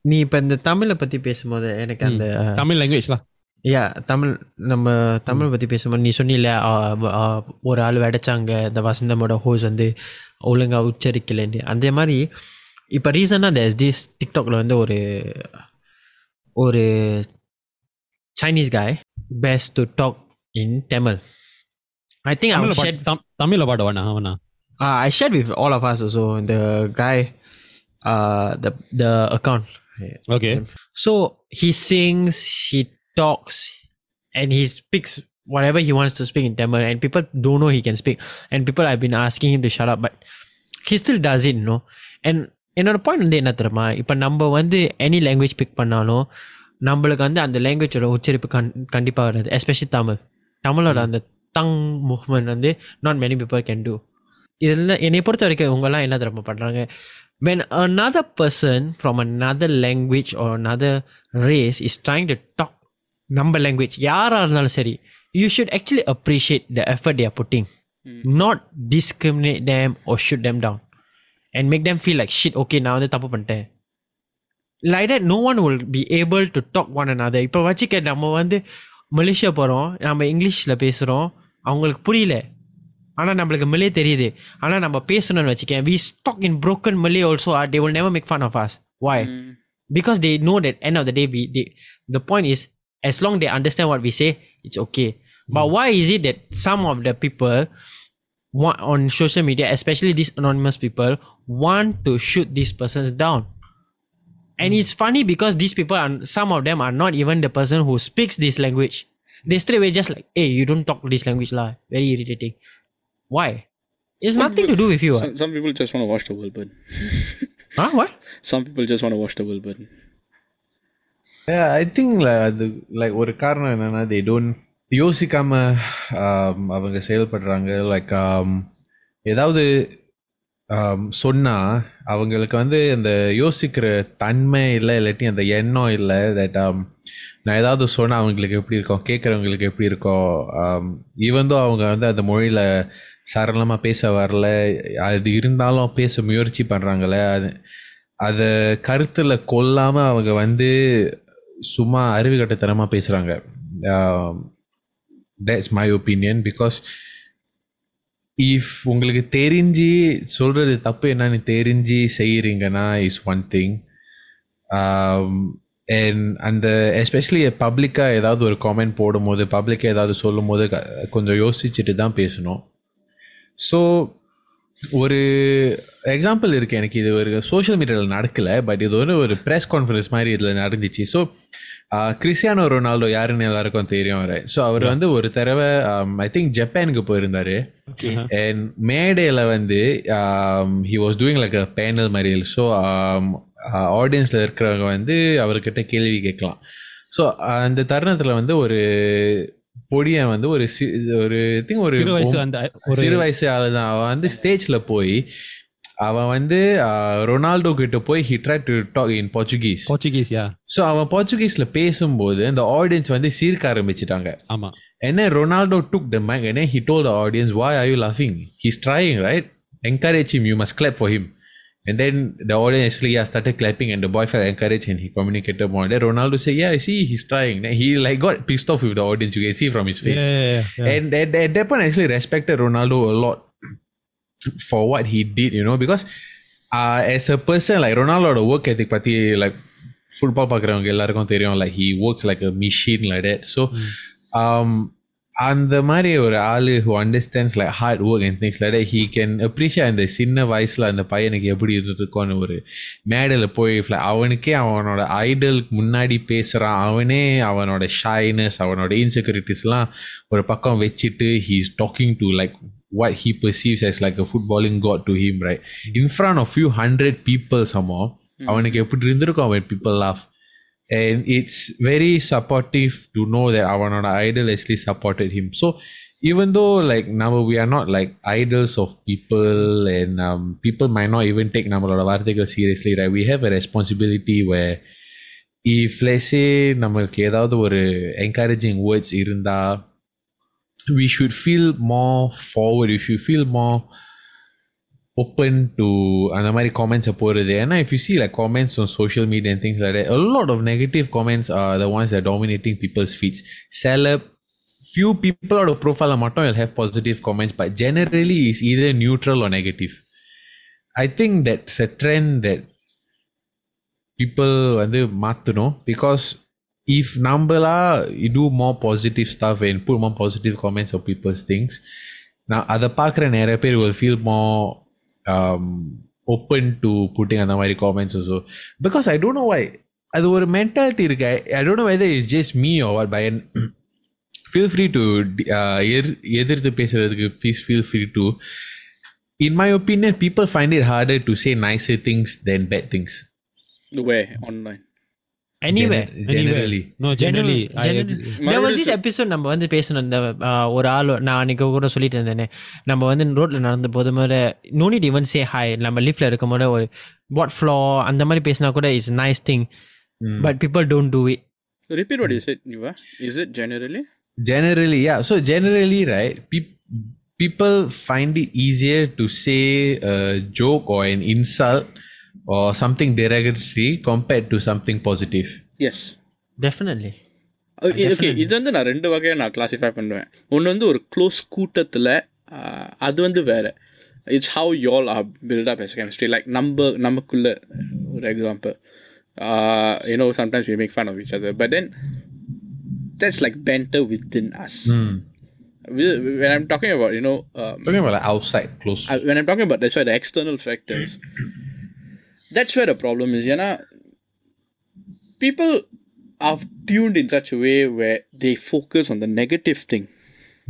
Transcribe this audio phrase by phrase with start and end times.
[0.06, 2.06] நீ இப்போ இந்த தமிழை பற்றி பேசும்போது எனக்கு.
[2.06, 2.26] அந்த
[2.60, 3.20] Tamil language lah.
[3.66, 4.32] யா தமிழ்
[4.72, 4.88] நம்ம
[5.24, 6.50] தமிழ் பற்றி பேசும்போது நீ சொன்னில
[7.62, 9.88] ஒரு ஆள் வெடைச்சாங்க இந்த வசந்தமோட ஹோஸ் வந்து
[10.52, 12.18] ஒழுங்காக உச்சரிக்கலைன்னு அந்த மாதிரி
[12.91, 14.99] இப்போ ரீசனாக இந்த எஸ்டிஎஸ் டிக்டாக்ல வந்து ஒரு
[16.57, 16.83] ஒரு
[18.37, 18.95] சைனீஸ் காய்
[19.41, 20.19] best to talk
[20.55, 21.19] in Tamil
[22.25, 24.35] I think I தமிழ்ல ஷேட் பாட்டு- தம்- தமிழ்ல பாடுவானா அவனா
[24.81, 26.63] Uh, I shared with all of us also the
[26.95, 27.17] guy,
[28.03, 29.67] uh, the the account.
[30.35, 30.51] Okay
[31.03, 31.13] So
[31.51, 32.81] he sings, he
[33.17, 33.57] talks,
[34.35, 35.13] and he speaks
[35.47, 38.19] whatever he wants to speak in Tamil, and people don't know he can speak,
[38.51, 40.15] and people have been asking him to shut up, but
[40.85, 41.81] he still does it, you know.
[42.25, 42.39] And
[42.78, 43.92] என்னோட point வந்து என்ன தெரியுமா?
[43.92, 46.28] இப்போ நம்ம வந்து any language big பண்ணாலும்
[46.82, 49.50] நம்மளுக்கு வந்து அந்த லாங்குவேஜோட உச்சரிப்பு கண் கண்டிப்பாக வராது.
[49.58, 50.20] எஸ்பெஷலி தமிழ்.
[50.68, 51.22] தமிழோட அந்த
[51.60, 51.76] தங்
[52.10, 54.00] மூவ்மெண்ட் வந்து not many people can do
[54.58, 56.88] இதில் என்னை பொறுத்த வரைக்கும் இவங்கெல்லாம் என்ன தெரியுமா பண்ணுறாங்க
[57.46, 60.94] when another person from another language or another
[61.32, 62.72] race is trying to talk
[63.26, 65.00] நம்ம language யாராக இருந்தாலும் சரி
[65.38, 67.66] you should actually appreciate the effort they are putting.
[68.42, 68.58] not
[68.90, 70.78] discriminate them or shoot them down.
[71.55, 73.65] and make them feel like shit okay நான் வந்து தப்பு பண்ணிட்டேன்
[74.93, 78.57] like that no one will be able to talk one another இப்போ வச்சுக்க நம்ம வந்து
[79.19, 81.27] Malaysia போகிறோம் நம்ம இங்கிலீஷில் பேசுகிறோம்
[81.71, 82.37] அவங்களுக்கு புரியல
[83.21, 84.29] ஆனால் நம்மளுக்கு மலே தெரியுது
[84.65, 88.27] ஆனால் நம்ம பேசணும்னு வச்சுக்கேன் we talk in broken Malay also uh, they will never make
[88.33, 88.73] fun of us
[89.07, 89.19] why
[89.91, 91.65] because they know that end of the day we they,
[92.17, 92.61] the point is
[93.11, 94.31] as long they understand what we say
[94.67, 95.09] it's okay
[95.57, 97.59] but why is it that some of the people
[98.57, 103.47] want, on social media especially these anonymous people want to shoot these persons down
[104.59, 107.83] and it's funny because these people are some of them are not even the person
[107.89, 108.97] who speaks this language
[109.45, 112.55] they straight away just like hey you don't talk this language lah very irritating
[113.29, 113.49] why
[114.21, 116.53] it's nothing to do with you Some, some people just want to watch the world
[116.57, 116.71] burn.
[117.79, 117.91] huh?
[117.99, 118.11] what
[118.51, 119.89] Some people just want to watch the world burn.
[121.49, 122.67] Yeah, I think like அது
[123.01, 124.51] like ஒரு காரணம் என்னன்னா they don't
[124.92, 125.52] யோசிக்காம
[126.76, 127.72] அவங்க செயல்படுறாங்க.
[127.94, 128.14] Like
[129.26, 129.64] ஏதாவது
[131.22, 131.74] சொன்னால்
[132.14, 133.10] அவங்களுக்கு வந்து அந்த
[133.42, 133.86] யோசிக்கிற
[134.24, 136.20] தன்மை இல்லை இல்லாட்டி அந்த எண்ணம் இல்லை.
[136.40, 136.58] தட்
[137.46, 140.26] நான் ஏதாவது சொன்னால் அவங்களுக்கு எப்படி இருக்கும் கேட்குறவங்களுக்கு எப்படி இருக்கும்
[141.28, 142.64] ஈவந்தோ அவங்க வந்து அந்த மொழியில்
[143.34, 144.48] சரளமாக பேச வரல
[145.08, 147.50] அது இருந்தாலும் பேச முயற்சி பண்ணுறாங்களே அது
[148.28, 148.50] அதை
[148.88, 150.70] கருத்தில் கொல்லாமல் அவங்க வந்து
[151.76, 153.34] சும்மா அறிவுகட்டத்தனமாக பேசுகிறாங்க
[155.40, 156.78] that's my opinion because
[158.38, 159.92] if உங்களுக்கு தெரிஞ்சு
[160.36, 163.76] சொல்கிறது தப்பு என்னன்னு தெரிஞ்சு செய்கிறீங்கன்னா is one thing
[165.90, 166.68] and um, அந்த
[167.02, 170.64] எஸ்பெஷலி பப்ளிக்காக ஏதாவது ஒரு காமெண்ட் போடும்போது பப்ளிக்காக ஏதாவது சொல்லும் போது
[171.10, 172.62] கொஞ்சம் யோசிச்சுட்டு தான் பேசணும்.
[173.60, 173.80] ஸோ
[174.82, 175.20] ஒரு
[176.16, 180.34] எக்ஸாம்பிள் இருக்குது எனக்கு இது ஒரு சோஷியல் மீடியாவில் நடக்கலை பட் இது வந்து ஒரு ப்ரெஸ் கான்ஃபரன்ஸ் மாதிரி
[180.36, 181.06] இதில் நடந்துச்சு.
[181.14, 181.22] ஸோ
[181.92, 184.44] கிறிஸ்டியானோ ரொனால்டோ யாருன்னு எல்லாருக்கும் தெரியும் அவர்.
[184.56, 185.68] ஸோ அவர் வந்து ஒரு தடவை
[186.18, 187.56] ஐ திங்க் ஜப்பானுக்கு போயிருந்தாரு.
[188.40, 189.80] அண்ட் மேடையில் வந்து
[190.90, 192.64] he was doing like a panel மாதிரி ஸோ
[193.98, 196.60] ஆடியன்ஸில் இருக்கிறவங்க வந்து அவர்கிட்ட கேள்வி கேட்கலாம்.
[197.18, 197.24] ஸோ
[197.60, 198.80] அந்த தருணத்தில் வந்து ஒரு
[199.92, 201.86] பொடியன் வந்து ஒரு சி- ஒரு திங்க்
[202.42, 205.16] அந்த ஒரு சிறு வயசு ஆளு தான் அவன் வந்து ஸ்டேஜ்ல போய்
[206.07, 210.81] அவன் வந்து ஆஹ், ரொனால்டோ கிட்ட போய் he try to talk in Portuguese Portuguese yeah so
[210.91, 214.71] அவன் போர்ச்சுகீஸ்ல பேசும்போது அந்த ஆடியன்ஸ் வந்து சீர்க்க ஆரம்பிச்சிட்டாங்க ஆமா
[215.07, 217.97] And then Ronaldo took the mic and then he told the audience, Why are you
[217.97, 218.35] laughing?
[218.57, 219.47] He's trying, right?
[219.83, 221.25] Encourage him, you must clap for him.
[221.87, 225.09] And then the audience actually yeah, started clapping and the boy felt encouraged and he
[225.11, 225.87] communicated more.
[225.89, 227.63] Then Ronaldo said, Yeah, I see he's trying.
[227.63, 230.23] Then he like got pissed off with the audience, you can see from his face.
[230.23, 230.93] Yeah, yeah, yeah.
[230.93, 233.41] And at, at that point, I actually respected Ronaldo a lot
[234.70, 236.06] for what he did, you know, because
[236.72, 239.56] uh, as a person, like Ronaldo, work ethic, பத்தி like
[240.18, 241.60] football பார்க்குறவங்க எல்லாருக்கும் தெரியும்.
[241.62, 243.64] Like he works like a machine like that so
[245.36, 249.84] அந்த மாதிரி ஒரு ஆள் who understands like hard work and things like he can appreciate
[249.84, 252.64] அந்த சின்ன வயசில் அந்த பையனுக்கு எப்படி இருந்திருக்கும்னு ஒரு
[253.04, 259.88] மேடையில் போய் like அவனுக்கே அவனோட ஐடலுக்கு முன்னாடி பேசுகிறான் அவனே அவனோட ஷைனஸ் அவனோட இன்செக்யூரிட்டிஸ்லாம்
[260.28, 262.58] ஒரு பக்கம் வச்சுட்டு he is talking to like
[263.01, 265.61] what he perceives as like a footballing god to him right
[266.01, 268.05] in front of few hundred people somehow
[268.51, 270.23] அவனுக்கு எப்படி இருந்திருக்கும் when people laugh
[271.01, 271.59] and it's
[271.91, 275.69] very supportive to know that அவனோட idol actually supported him so
[276.31, 278.11] even though like now we are not like
[278.41, 283.25] idols of people and um, people might not even take நம்மளோட வார்த்தைகள் seriously right we
[283.31, 284.75] have a responsibility where
[285.65, 287.81] if let's say நம்மளுக்கு ஏதாவது ஒரு
[288.27, 289.59] encouraging words இருந்தா
[290.99, 293.79] we should feel more forward we should feel more
[295.23, 295.87] open to
[296.37, 299.81] அந்த மாதிரி comments போடுறது ஏன்னா if you see like comments on social media and things
[299.85, 303.41] like that a lot of negative comments are the ones that are dominating people's feeds
[303.83, 304.23] celeb
[304.95, 309.41] few people out of profile மட்டும் will have positive comments but generally is either neutral
[309.47, 309.93] or negative
[311.03, 312.63] I think that's a trend that
[314.21, 316.25] people வந்து மாற்றணும் because
[316.99, 317.77] if நம்மளா
[318.39, 321.75] do more positive stuff and put more positive comments on people's things
[322.53, 324.55] நான் அதை பார்க்குற நிறைய பேர் will feel more
[325.35, 325.67] um,
[326.35, 328.39] open to putting அந்த மாதிரி comments also
[328.87, 329.63] because I don't know why
[330.17, 333.37] அது ஒரு மென்டாலிட்டி இருக்கு I- I don't know whether it's just me or what but
[334.55, 335.03] feel free to
[335.59, 338.25] uh, எதிர்- எதிர்த்து பேசுறதுக்கு please feel free to
[339.47, 343.13] in my opinion people find it harder to say nicer things than bad things
[344.09, 344.29] Where?
[344.51, 344.81] Online.
[345.63, 348.47] Anyway Gener- generally No, generally, I Generally- agree.
[348.47, 351.89] there was this மறுபடியும் episode நம்ம வந்து பேசணும் இந்த ஆஹ், ஒரு ஆள் நான் அன்னைக்கு கூட
[351.95, 352.47] சொல்லிட்டு இருந்தேனே
[352.85, 354.41] நம்ம வந்து ரோட்ல நடந்த போது முறை
[354.81, 356.87] no need even say hi நம்ம லிஃப்ட்ல இருக்கும் போது ஒரு
[357.39, 357.77] வாட் ஃப்ளோ
[358.11, 359.65] அந்த மாதிரி பேசினா கூட is nice thing
[360.21, 360.35] Mm.
[360.45, 361.45] But people don't do it
[361.91, 362.91] Repeat what you said, Niva.
[363.21, 364.03] Is it generally?
[364.39, 366.67] generally yeah so generally right peop
[367.41, 369.63] people find it easier to say
[370.07, 370.15] a
[370.61, 371.89] joke or an insult
[372.55, 375.51] or something derogatory compared to something positive
[375.87, 375.99] Yes.
[376.59, 377.13] Definitely
[378.13, 382.11] okay இது வந்து நான் ரெண்டு வகையாக நான் classify பண்ணுவேன் ஒன்று வந்து ஒரு க்ளோஸ் கூட்டத்தில்
[383.07, 383.71] அது வந்து வேறு
[384.37, 387.49] it's how யோல் are build up S chemistry like நம்ம நமக்குள்ள
[388.15, 388.75] ஒரு example
[390.13, 391.87] you know sometimes we make fun of each other but then
[393.21, 395.13] that's like banter within us Hmm.
[395.99, 399.37] Wh- when i'm talking about you know um, talking about like outside close I, when
[399.39, 401.11] I'm talking about that's why the external factors,
[402.58, 403.46] that's where the problem is.
[403.52, 403.74] You know,
[405.46, 405.72] people
[406.48, 406.58] are
[406.92, 410.08] tuned in such a way where they focus on the negative thing.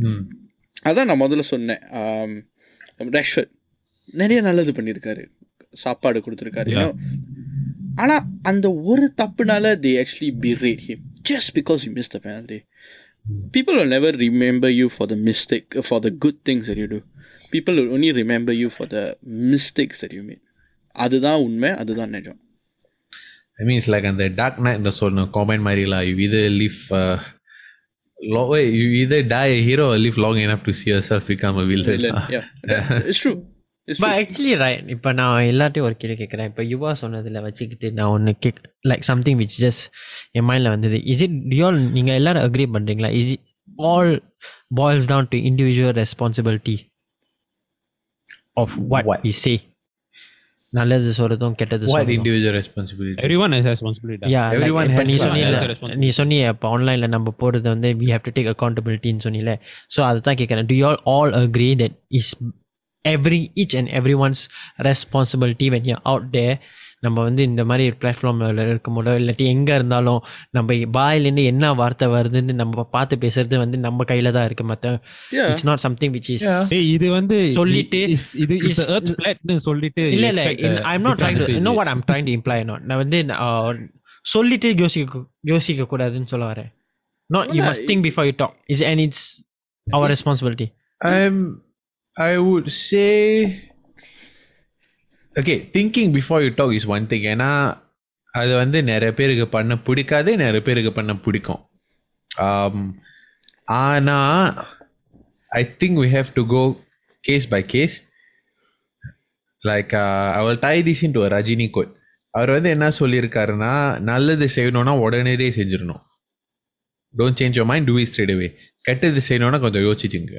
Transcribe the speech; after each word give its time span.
Hmm. 0.02 0.20
அதான் 0.88 1.08
நான் 1.10 1.22
முதல்ல 1.22 1.44
சொன்னேன் 1.52 1.80
ரஷ்வத் 3.16 3.50
நிறைய 4.20 4.38
நல்லது 4.46 4.70
பண்ணியிருக்காரு 4.76 5.24
சாப்பாடு 5.82 6.18
கொடுத்துருக்காரு 6.24 6.70
you 6.74 6.78
know. 6.82 6.92
ஆனா 8.02 8.16
அந்த 8.50 8.66
ஒரு 8.90 9.06
தப்புனால 9.20 9.74
they 9.84 9.94
actually 10.02 10.32
berate 10.44 10.82
him 10.88 11.00
just 11.30 11.48
because 11.58 11.80
he 11.84 11.90
missed 11.96 12.14
the 12.16 12.22
penalty. 12.28 12.60
People 13.56 13.74
will 13.78 13.92
never 13.96 14.10
remember 14.26 14.68
you 14.80 14.88
for 14.96 15.06
the 15.12 15.18
mistake, 15.28 15.70
for 15.88 15.98
the 16.04 16.12
good 16.24 16.36
things 16.48 16.66
that 16.68 16.78
you 16.82 16.88
do. 16.96 17.00
People 17.54 17.74
will 17.78 17.90
only 17.96 18.12
remember 18.20 18.52
you 18.62 18.68
for 18.76 18.86
the 18.94 19.04
mistakes 19.54 19.98
that 20.02 20.12
you 20.16 20.22
made. 20.30 20.44
அதுதான் 20.97 21.43
உண்மை 21.47 21.71
அதுதான் 21.83 22.13
நிஜம் 22.17 22.39
I 23.59 23.65
mean 23.67 23.77
it's 23.79 23.87
like 23.87 24.05
on 24.05 24.17
the 24.17 24.27
dark 24.37 24.55
night 24.59 24.79
the 24.83 24.93
சொன்ன 24.99 25.25
comment 25.35 25.61
மாதிரி 25.65 25.83
lah 25.93 26.01
you 26.01 26.15
either 26.25 26.43
live 26.55 26.77
uh, 26.93 27.17
long, 28.19 28.49
wait, 28.49 28.67
you 28.73 28.87
either 29.01 29.21
die 29.25 29.49
a 29.49 29.61
hero 29.61 29.85
or 29.89 29.97
live 29.97 30.17
long 30.17 30.37
enough 30.37 30.63
to 30.63 30.73
see 30.73 30.89
yourself 30.89 31.27
become 31.27 31.57
a 31.57 31.65
villain, 31.65 31.89
Villain. 31.91 32.15
lah. 32.15 32.27
Yeah. 32.29 32.45
It's 33.09 33.19
true. 33.19 33.35
It's 33.87 33.99
but 34.01 34.09
true. 34.09 34.19
Actually 34.19 34.53
right 34.61 34.89
இப்போ 34.95 35.09
நான் 35.19 35.47
எல்லாத்தையும் 35.51 35.87
ஒரு 35.87 35.95
கேள்வி 36.01 36.15
கேட்குறேன் 36.21 36.49
இப்போ 36.51 36.63
யுவா 36.69 36.91
சொன்னதில் 37.01 37.39
வச்சுக்கிட்டு 37.47 37.87
நான் 37.97 38.11
ஒன்று 38.15 38.33
கேக் 38.45 38.61
லைக் 38.91 39.03
சம்திங் 39.09 39.39
விச் 39.41 39.57
ஜஸ்ட் 39.65 39.83
என் 40.39 40.47
மைண்டில் 40.49 40.73
வந்தது 40.75 40.99
இஸ் 41.13 41.23
இட் 41.27 41.35
டியால் 41.53 41.79
நீங்கள் 41.97 42.17
எல்லாரும் 42.21 42.45
அக்ரி 42.47 42.67
பண்ணுறீங்களா 42.75 43.11
is 43.19 43.31
it 43.35 43.43
all 43.89 44.13
boils 44.81 45.09
down 45.11 45.29
to 45.33 45.39
individual 45.51 45.95
responsibility 46.03 46.77
of 48.63 48.73
what 48.93 49.09
What? 49.11 49.21
We 49.27 49.33
say 49.43 49.53
நல்லது 50.73 51.09
சொல்கிறதும் 51.17 51.55
கெட்டது 51.57 51.83
what 51.83 51.91
சொல்றதும். 51.93 52.15
individual 52.17 52.53
responsibility 52.59 53.17
Everyone 53.25 53.51
has 53.55 53.65
a 53.65 53.73
responsibility. 53.75 54.21
Yeah, 54.27 54.45
like 54.45 54.55
Everyone 54.57 54.87
இப்ப 54.89 55.01
has 55.01 55.09
நீ 55.09 55.15
one. 55.15 55.23
சொன்னீல 55.25 55.49
Has 55.49 55.59
a 55.59 55.69
responsibility. 55.71 56.01
நீ 56.03 56.09
சொன்னிய 56.19 56.53
இப்போ 56.53 56.69
ஆன்லைனில் 56.75 57.13
நம்ம 57.15 57.33
போகிறது 57.41 57.67
வந்து 57.73 57.89
வி 57.99 58.07
ஹேவ் 58.13 58.25
டு 58.27 58.33
டேக் 58.37 58.49
அக்கௌண்டபிலிட்டின்னு 58.53 59.25
சொன்னீல 59.27 59.53
ஸோ 59.95 60.01
அதை 60.07 60.21
தான் 60.27 60.39
கேட்குறேன் 60.41 60.69
to 60.71 60.77
all 60.89 60.99
all 61.15 61.33
agree 61.41 61.69
that 61.83 61.97
is 62.19 62.31
every 63.05 63.41
each 63.61 63.75
and 63.79 63.91
every 63.99 64.15
ones 64.25 64.41
responsibility 64.89 65.67
when 65.73 65.87
you 65.91 65.97
out 66.11 66.27
there 66.35 66.45
நம்ம 67.02 67.22
வந்து 67.22 67.42
இந்த 67.42 67.62
மாதிரி 67.64 67.84
பிளாட்ஃபார்மில் 68.00 68.62
இருக்கும்போதோ 68.64 69.12
இல்லாட்டி 69.18 69.44
எங்கே 69.46 69.74
இருந்தாலும் 69.74 70.20
நம்ம 70.50 70.68
வாயிலேருந்து 70.96 71.44
என்ன 71.44 71.72
வார்த்தை 71.72 72.08
வருதுன்னு 72.08 72.54
நம்ம 72.54 72.84
பார்த்து 72.92 73.16
பேசுறது 73.16 73.56
வந்து 73.56 73.78
நம்ம 73.78 74.04
கையில் 74.04 74.32
தான் 74.32 74.46
இருக்குது 74.48 74.64
மற்ற. 74.64 74.92
It's 75.42 75.66
not 75.66 75.78
something 75.78 76.12
which 76.12 76.30
is 76.30 76.46
இது 76.88 77.10
வந்து 77.10 77.38
சொல்லிட்டு 77.52 78.00
is- 78.08 78.26
இது 78.36 78.56
is 78.62 78.78
is- 78.78 79.60
சொல்லிட்டு 79.62 80.02
இல்ல 80.12 80.26
you 80.26 80.32
இல்ல 80.32 80.42
a 80.72 80.82
I'm 80.92 81.02
not 81.02 81.20
trying 81.20 81.38
no. 81.60 81.72
What 81.72 81.88
I'm 81.88 82.04
trying 82.08 82.26
to 82.26 82.34
imply 82.38 82.58
not 82.64 82.84
நான் 82.84 83.02
வந்து 83.04 83.20
uh, 83.38 83.70
சொல்லிட்டு 84.24 84.68
யோசிக்க 84.76 85.20
யோசிக்க 85.44 85.88
கூடாதுன்னு 85.90 86.26
சொல்ல 86.26 86.46
வரேன். 86.52 86.70
யூ 87.30 87.40
இல்ல, 87.52 87.68
must 87.68 87.88
think 87.88 88.04
before 88.06 88.24
you 88.24 88.34
talk 88.36 88.56
is 88.66 88.84
and 88.84 89.00
it's 89.00 89.26
our 89.86 90.10
responsibility 90.14 90.68
Um, 91.00 91.36
I 92.16 92.34
would 92.38 92.68
say, 92.84 93.10
okay 95.38 95.54
thinking 95.74 96.12
before 96.16 96.42
you 96.44 96.50
talk 96.60 96.74
is 96.78 96.86
one 96.94 97.04
thing 97.10 97.26
ஏன்னா 97.32 97.50
அது 98.34 98.52
வந்து 98.62 98.78
நிறைய 98.90 99.10
பேருக்கு 99.18 99.46
பண்ண 99.54 99.74
பிடிக்காது 99.86 100.30
நிறைய 100.42 100.60
பேருக்கு 100.66 100.92
பண்ண 100.96 101.12
பிடிக்கும். 101.26 101.62
ஆனால் 103.82 104.48
I 105.60 105.62
think 105.82 105.98
we 106.02 106.08
have 106.16 106.34
to 106.38 106.42
go 106.54 106.62
case 107.24 107.46
by 107.54 107.62
case 107.74 107.96
like 109.62 109.94
our 110.40 110.58
tie 110.66 110.76
this 110.88 111.02
into 111.16 111.22
Rajini 111.36 111.68
quote 111.76 111.92
அவர் 112.34 112.50
வந்து 112.56 112.70
என்ன 112.76 112.86
சொல்லியிருக்காருன்னா 113.00 113.72
நல்லது 114.10 114.46
செய்யணும்னா 114.56 114.94
உடனடியே 115.04 115.50
செஞ்சிடணும். 115.58 116.02
Don't 117.14 117.38
change 117.40 117.58
your 117.58 117.68
mind 117.70 117.88
do 117.90 117.96
is 118.02 118.12
straight 118.12 118.32
away 118.34 118.48
கெட்டது 118.88 119.20
செய்யணும்னா 119.28 119.60
கொஞ்சம் 119.64 119.86
யோசிச்சுங்க. 119.88 120.34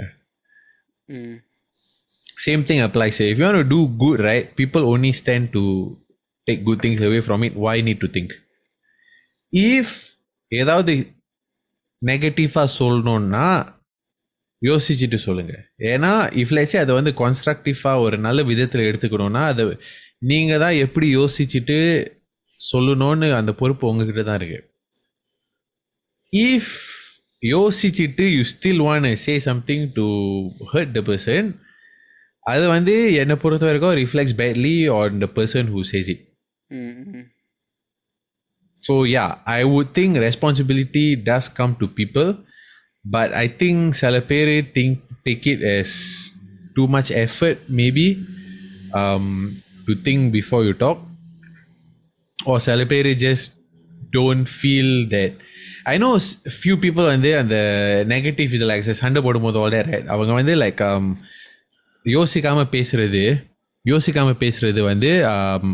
Same 2.39 2.62
thing 2.63 2.80
applies 2.82 3.17
here. 3.17 3.32
If 3.32 3.39
you 3.39 3.45
want 3.45 3.58
to 3.58 3.67
do 3.67 3.82
good, 4.04 4.19
right, 4.21 4.45
people 4.56 4.84
only 4.91 5.12
stand 5.13 5.45
to 5.54 5.63
take 6.47 6.62
good 6.63 6.82
things 6.82 7.02
away 7.02 7.21
from 7.21 7.43
it. 7.43 7.56
Why 7.56 7.75
need 7.82 7.99
to 8.02 8.10
think? 8.15 8.30
If 9.54 9.89
ஏதாவது 10.52 10.93
நெகட்டிவாக 12.02 12.69
சொல்லணும்னா 12.80 13.47
யோசிச்சுட்டு 14.62 15.17
சொல்லுங்க 15.25 15.54
ஏன்னா 15.89 16.12
இஃப்லேச்சு 16.41 16.78
அதை 16.82 16.93
வந்து 16.95 17.12
கான்ஸ்ட்ரக்டிவாக 17.19 18.04
ஒரு 18.06 18.17
நல்ல 18.17 18.39
விதத்தில் 18.49 18.88
எடுத்துக்கணும்னா 18.89 19.43
அதை 19.52 19.63
நீங்கள் 20.32 20.62
தான் 20.63 20.80
எப்படி 20.86 21.08
யோசிச்சுட்டு 21.19 21.78
சொல்லணும்னு 22.60 23.28
அந்த 23.39 23.52
பொறுப்பு 23.60 23.88
உங்ககிட்ட 23.89 24.23
தான் 24.30 24.39
இருக்கு 24.41 24.60
இஃப் 26.34 26.73
யோசிச்சுட்டு 27.43 28.25
you 28.36 28.41
still 28.54 28.84
want 28.88 29.10
say 29.25 29.36
something 29.49 29.86
to 29.97 30.08
hurt 30.73 30.93
the 30.97 31.04
person 31.10 31.47
அது 32.46 32.64
வந்து 32.68 32.94
என்னை 33.20 33.37
பொறுத்த 33.42 33.64
வரைக்கும் 33.68 33.96
reflects 34.00 34.37
badly 34.40 34.74
on 34.96 35.22
the 35.24 35.28
person 35.38 35.70
who 35.74 35.83
says 35.92 36.11
it 36.14 36.24
Mm. 36.70 37.22
So 38.83 38.94
yeah 39.11 39.24
I 39.52 39.61
would 39.70 39.90
think 39.98 40.16
responsibility 40.24 41.04
does 41.26 41.48
come 41.59 41.72
to 41.80 41.87
people 41.98 42.28
but 43.04 43.33
I 43.40 43.46
think 43.61 43.85
சில 44.00 44.18
பேர் 44.30 44.50
think 44.74 44.98
take 45.26 45.46
it 45.52 45.64
as 45.70 45.94
too 46.76 46.85
much 46.94 47.11
effort 47.22 47.62
maybe 47.80 48.07
to 49.87 49.94
think 50.09 50.26
before 50.37 50.64
you 50.68 50.74
talk 50.83 51.00
or 52.38 52.59
சில 52.61 52.85
பேர் 52.87 53.09
just 53.24 53.50
don't 54.12 54.48
feel 54.54 54.94
that 55.14 55.37
I 55.87 55.96
know 55.98 56.11
few 56.57 56.76
people 56.85 57.07
வந்து 57.14 57.30
அந்த 57.42 57.57
negative 58.14 58.57
இதில் 58.59 58.74
சண்டை 59.02 59.22
போடும்போது 59.26 59.59
all 59.62 59.72
that 59.76 59.88
right 59.92 60.07
அவங்க 60.14 60.33
வந்து 60.40 60.57
லைக் 60.64 60.83
யோசிக்காமல் 62.16 62.72
பேசுறது 62.76 63.22
யோசிக்காம 63.87 64.35
பேசுறது 64.44 64.80
வந்து 64.83 65.11
um, 65.35 65.68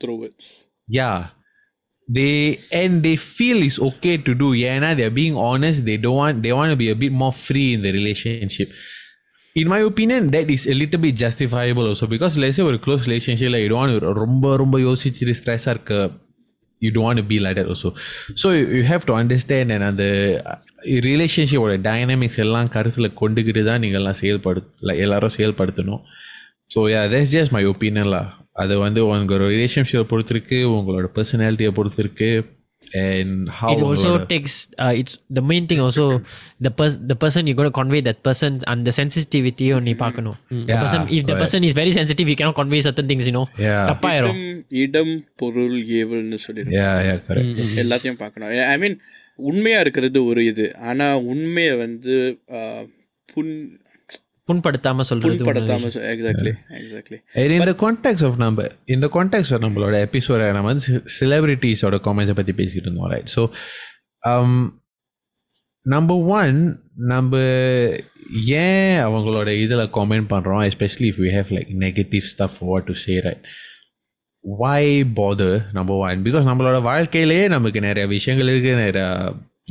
throw 0.00 0.18
it 0.28 0.38
yeah 0.98 1.18
they 2.16 2.60
and 2.80 3.02
they 3.02 3.16
feel 3.16 3.58
it's 3.66 3.78
okay 3.88 4.16
to 4.26 4.32
do 4.42 4.48
yeah 4.52 4.94
they're 4.94 5.16
being 5.22 5.36
honest 5.36 5.84
they 5.88 5.96
don't 6.04 6.18
want 6.22 6.42
they 6.44 6.52
want 6.52 6.70
to 6.70 6.76
be 6.76 6.90
a 6.90 6.98
bit 7.04 7.12
more 7.22 7.32
free 7.32 7.68
in 7.74 7.80
the 7.82 7.92
relationship 7.98 8.68
in 9.54 9.68
my 9.68 9.80
opinion 9.90 10.30
that 10.30 10.50
is 10.50 10.66
a 10.66 10.74
little 10.74 11.00
bit 11.00 11.14
justifiable 11.14 11.86
also 11.86 12.06
because 12.14 12.36
let's 12.42 12.56
say 12.58 12.64
ஒரு 12.70 12.78
close 12.86 13.02
relationship 13.08 13.48
like 13.54 13.64
you 13.64 13.70
don't 13.72 13.82
want 13.84 13.94
to 14.06 14.12
ரொம்ப 14.24 14.56
ரொம்ப 14.62 14.78
யோசிச்சுட்டு 14.88 15.34
ஸ்ட்ரெஸ்ஸாக 15.40 15.74
இருக்க 15.76 16.10
you 16.84 16.90
don't 16.94 17.06
want 17.10 17.20
to 17.22 17.26
be 17.32 17.38
like 17.44 17.56
that 17.58 17.68
also 17.72 17.88
so 18.42 18.46
you, 18.56 18.64
you 18.78 18.84
have 18.92 19.04
to 19.10 19.14
understand 19.22 19.66
and 19.74 19.84
அந்த 19.90 20.04
ரிலேஷன்ஷிப்போட 21.09 21.81
dynamics 21.81 22.39
எல்லாம் 22.39 22.69
கருத்தில் 22.69 23.15
கொண்டுக்கிட்டு 23.21 23.63
தான் 23.63 23.81
நீங்கள் 23.83 23.99
எல்லாம் 24.01 24.19
செயல்படு 24.21 24.61
எல்லாரும் 25.05 25.35
செயல்படுத்தணும் 25.37 26.03
so 26.75 26.79
yeah 26.93 27.01
just 27.35 27.51
my 27.51 27.63
opinion 27.63 28.07
lah 28.15 28.25
அது 28.53 28.77
வந்து 28.77 29.05
உங்களோட 29.05 29.43
ரிலேஷன்ஷிப்பை 29.55 30.05
பொறுத்திருக்கு 30.13 30.63
உங்களோட 30.77 31.05
பர்சனாலிட்டியை 31.17 31.71
பொறுத்திருக்கு 31.71 32.29
and 33.03 33.49
how 33.49 33.69
it 33.73 33.81
also 33.81 34.09
உங்களோட- 34.09 34.27
takes 34.27 34.53
uh, 34.77 34.93
it's 34.99 35.17
the 35.29 35.41
main 35.41 35.67
thing 35.67 35.79
also 35.79 36.05
the 36.59 36.71
pers- 36.71 36.99
the 37.11 37.17
person 37.23 37.47
you're 37.47 37.55
going 37.55 37.71
to 37.71 37.77
convey 37.81 38.01
that 38.01 38.23
person 38.23 38.51
and 38.71 38.87
the 38.87 38.91
sensitivity 38.91 39.67
நீ 39.87 39.93
பார்க்கணும் 39.93 40.37
the 40.49 40.73
Yeah, 40.73 40.81
person 40.83 41.01
if 41.01 41.09
the 41.09 41.23
correct. 41.23 41.41
person 41.43 41.63
is 41.63 41.73
very 41.73 41.91
sensitive 41.91 42.27
you 42.27 42.35
cannot 42.35 42.55
convey 42.55 42.81
certain 42.81 43.07
things 43.07 43.25
you 43.25 43.35
know 43.37 43.45
yeah 43.57 43.83
தப்பாயிரும் 43.91 44.39
இடம் 44.39 44.73
இடம் 44.85 45.13
பொருள் 45.35 45.77
ஏவல்னு 45.99 46.39
சொல்லிடுவோம் 46.47 46.77
yeah 46.81 46.95
yeah 47.09 47.19
correct 47.29 47.79
எல்லாத்தையும் 47.83 48.19
பார்க்கணும் 48.23 48.49
ஐ 48.73 48.77
மீன் 48.85 48.97
உண்மையா 49.41 49.79
இருக்கிறது 49.79 50.25
ஒரு 50.25 50.45
இது. 50.45 50.65
ஆனா 50.81 51.17
உண்மையை 51.31 51.75
வந்து 51.77 52.15
புண் 53.33 53.53
புண்படுத்தாம 54.47 55.01
சொல்றது 55.01 55.35
புண்படுத்தாம 55.35 55.89
exactly 56.11 56.51
exactly 56.77 57.17
And 57.35 57.51
in 57.51 57.61
the 57.61 57.75
context 57.75 58.23
of 58.23 58.37
நம்ம 58.37 58.65
in 58.87 59.01
the 59.01 59.09
context 59.09 59.51
of 59.51 59.59
நம்மளோட 59.61 59.95
எபிசோட 60.05 60.51
நம்ம 60.51 60.69
வந்து 60.73 60.87
செலிபிரிட்டிஸோட 61.19 61.97
காமெண்ட்ஸை 62.07 62.33
பற்றி 62.33 62.53
பேசிக்கிட்டு 62.53 62.89
இருந்தோம் 62.89 63.09
ரைட் 63.09 63.31
ஸோ 63.35 63.43
நம்பர் 65.85 66.23
ஒன் 66.37 66.57
நம்ம 67.05 67.35
ஏன் 68.61 68.97
அவங்களோட 69.05 69.49
இதில் 69.61 69.93
காமெண்ட் 69.97 70.27
பண்ணுறோம் 70.29 70.63
especially 70.69 71.07
if 71.11 71.21
you 71.21 71.29
have 71.37 71.51
like 71.57 71.71
negative 71.79 72.25
stuff 72.31 72.57
what 72.59 72.83
to 72.83 72.95
say 73.05 73.19
right 73.19 73.45
why 74.44 74.84
father 75.18 75.58
number 75.72 76.00
one 76.06 76.24
because 76.26 76.48
நம்மளோட 76.50 76.78
வாழ்க்கையிலேயே 76.82 77.44
நமக்கு 77.48 77.80
நிறைய 77.80 78.06
விஷயங்களுக்கு 78.06 78.72
நிறைய 78.84 79.04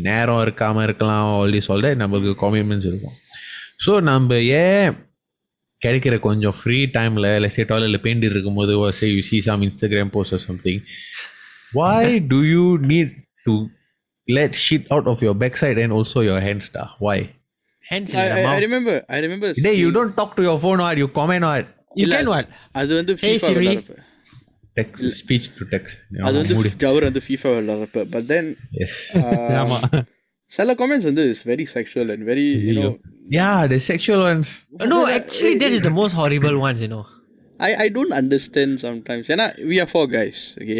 நேரம் 0.08 0.42
இருக்காமல் 0.46 0.86
இருக்கலாம் 0.88 1.28
ஆல்ரெடி 1.40 1.62
சொல்ல 1.70 1.92
நம்மளுக்கு 2.02 2.34
காமிட்மெண்ட்ஸ் 2.44 2.90
இருக்கும் 2.92 3.18
ஸோ 3.86 3.94
நம்ம 4.10 4.40
ஏன் 4.62 4.90
கிடைக்கிற 5.82 6.16
கொஞ்சம் 6.28 6.56
ஃப்ரீ 6.60 6.80
டைமில் 6.98 7.30
இல்லை 7.36 7.50
சே 7.56 7.64
டாய்லெட்டில் 7.72 8.04
பெயிண்ட் 8.06 8.26
இருக்கும்போது 8.32 8.74
say 9.00 9.08
you 9.16 9.22
see 9.30 9.40
some 9.50 9.64
Instagram 9.68 10.14
post 10.18 10.36
or 10.38 10.46
something 10.50 10.82
why 11.74 12.02
do 12.32 12.40
you 12.44 12.66
need 12.92 13.10
to 13.48 13.54
let 14.28 14.52
shit 14.56 14.84
out 14.96 15.06
of 15.12 15.22
your 15.26 15.34
backside 15.34 15.78
and 15.84 15.92
also 15.92 16.20
your 16.22 16.40
hands 16.40 16.68
da? 16.76 16.84
why 17.06 17.18
hands 17.86 18.12
in 18.14 18.20
I, 18.20 18.28
the 18.30 18.36
I, 18.36 18.42
I 18.42 18.46
mouth. 18.48 18.62
remember 18.66 18.96
I 19.10 19.20
remember 19.20 19.50
Hey, 19.66 19.76
you 19.84 19.92
don't 19.92 20.14
talk 20.20 20.32
to 20.36 20.44
your 20.44 20.58
phone 20.60 20.80
or 20.80 20.94
you 21.02 21.08
comment 21.20 21.44
or 21.44 21.60
you 21.96 22.08
can 22.08 22.28
what 22.34 22.48
அது 22.82 22.92
வந்து 23.00 23.14
Hey, 23.26 23.34
FIFA 23.36 23.74
text 24.79 25.05
speech 25.19 25.49
to 25.59 25.67
text 25.73 25.99
அது 26.27 26.35
வந்து 26.41 26.87
அவர் 26.89 27.09
வந்து 27.09 27.23
FIFA 27.27 27.53
விளாட்றப்ப 27.57 28.05
but 28.15 28.29
then 28.33 28.49
S 28.87 28.99
ஆமா. 29.61 29.79
சில 30.53 30.75
comments 30.81 31.09
வந்து 31.09 31.25
is 31.33 31.45
very 31.49 31.67
sexual 31.75 32.11
and 32.15 32.25
very 32.29 32.47
you 32.67 32.75
know 32.79 32.89
yeah 33.35 33.51
the 33.73 33.81
sexual 33.89 34.25
ones 34.29 34.53
no 34.93 35.01
actually 35.17 35.57
that 35.65 35.77
is 35.79 35.87
the 35.87 35.95
most 35.99 36.19
horrible 36.21 36.57
ones 36.63 36.83
you 36.85 36.91
know 36.95 37.03
I 37.61 37.71
I 37.77 37.87
don't 37.95 38.17
understand 38.19 38.77
sometimes 38.85 39.31
ஏன்னா 39.35 39.47
we 39.71 39.79
are 39.81 39.91
four 39.93 40.09
guys 40.15 40.43
okay 40.63 40.79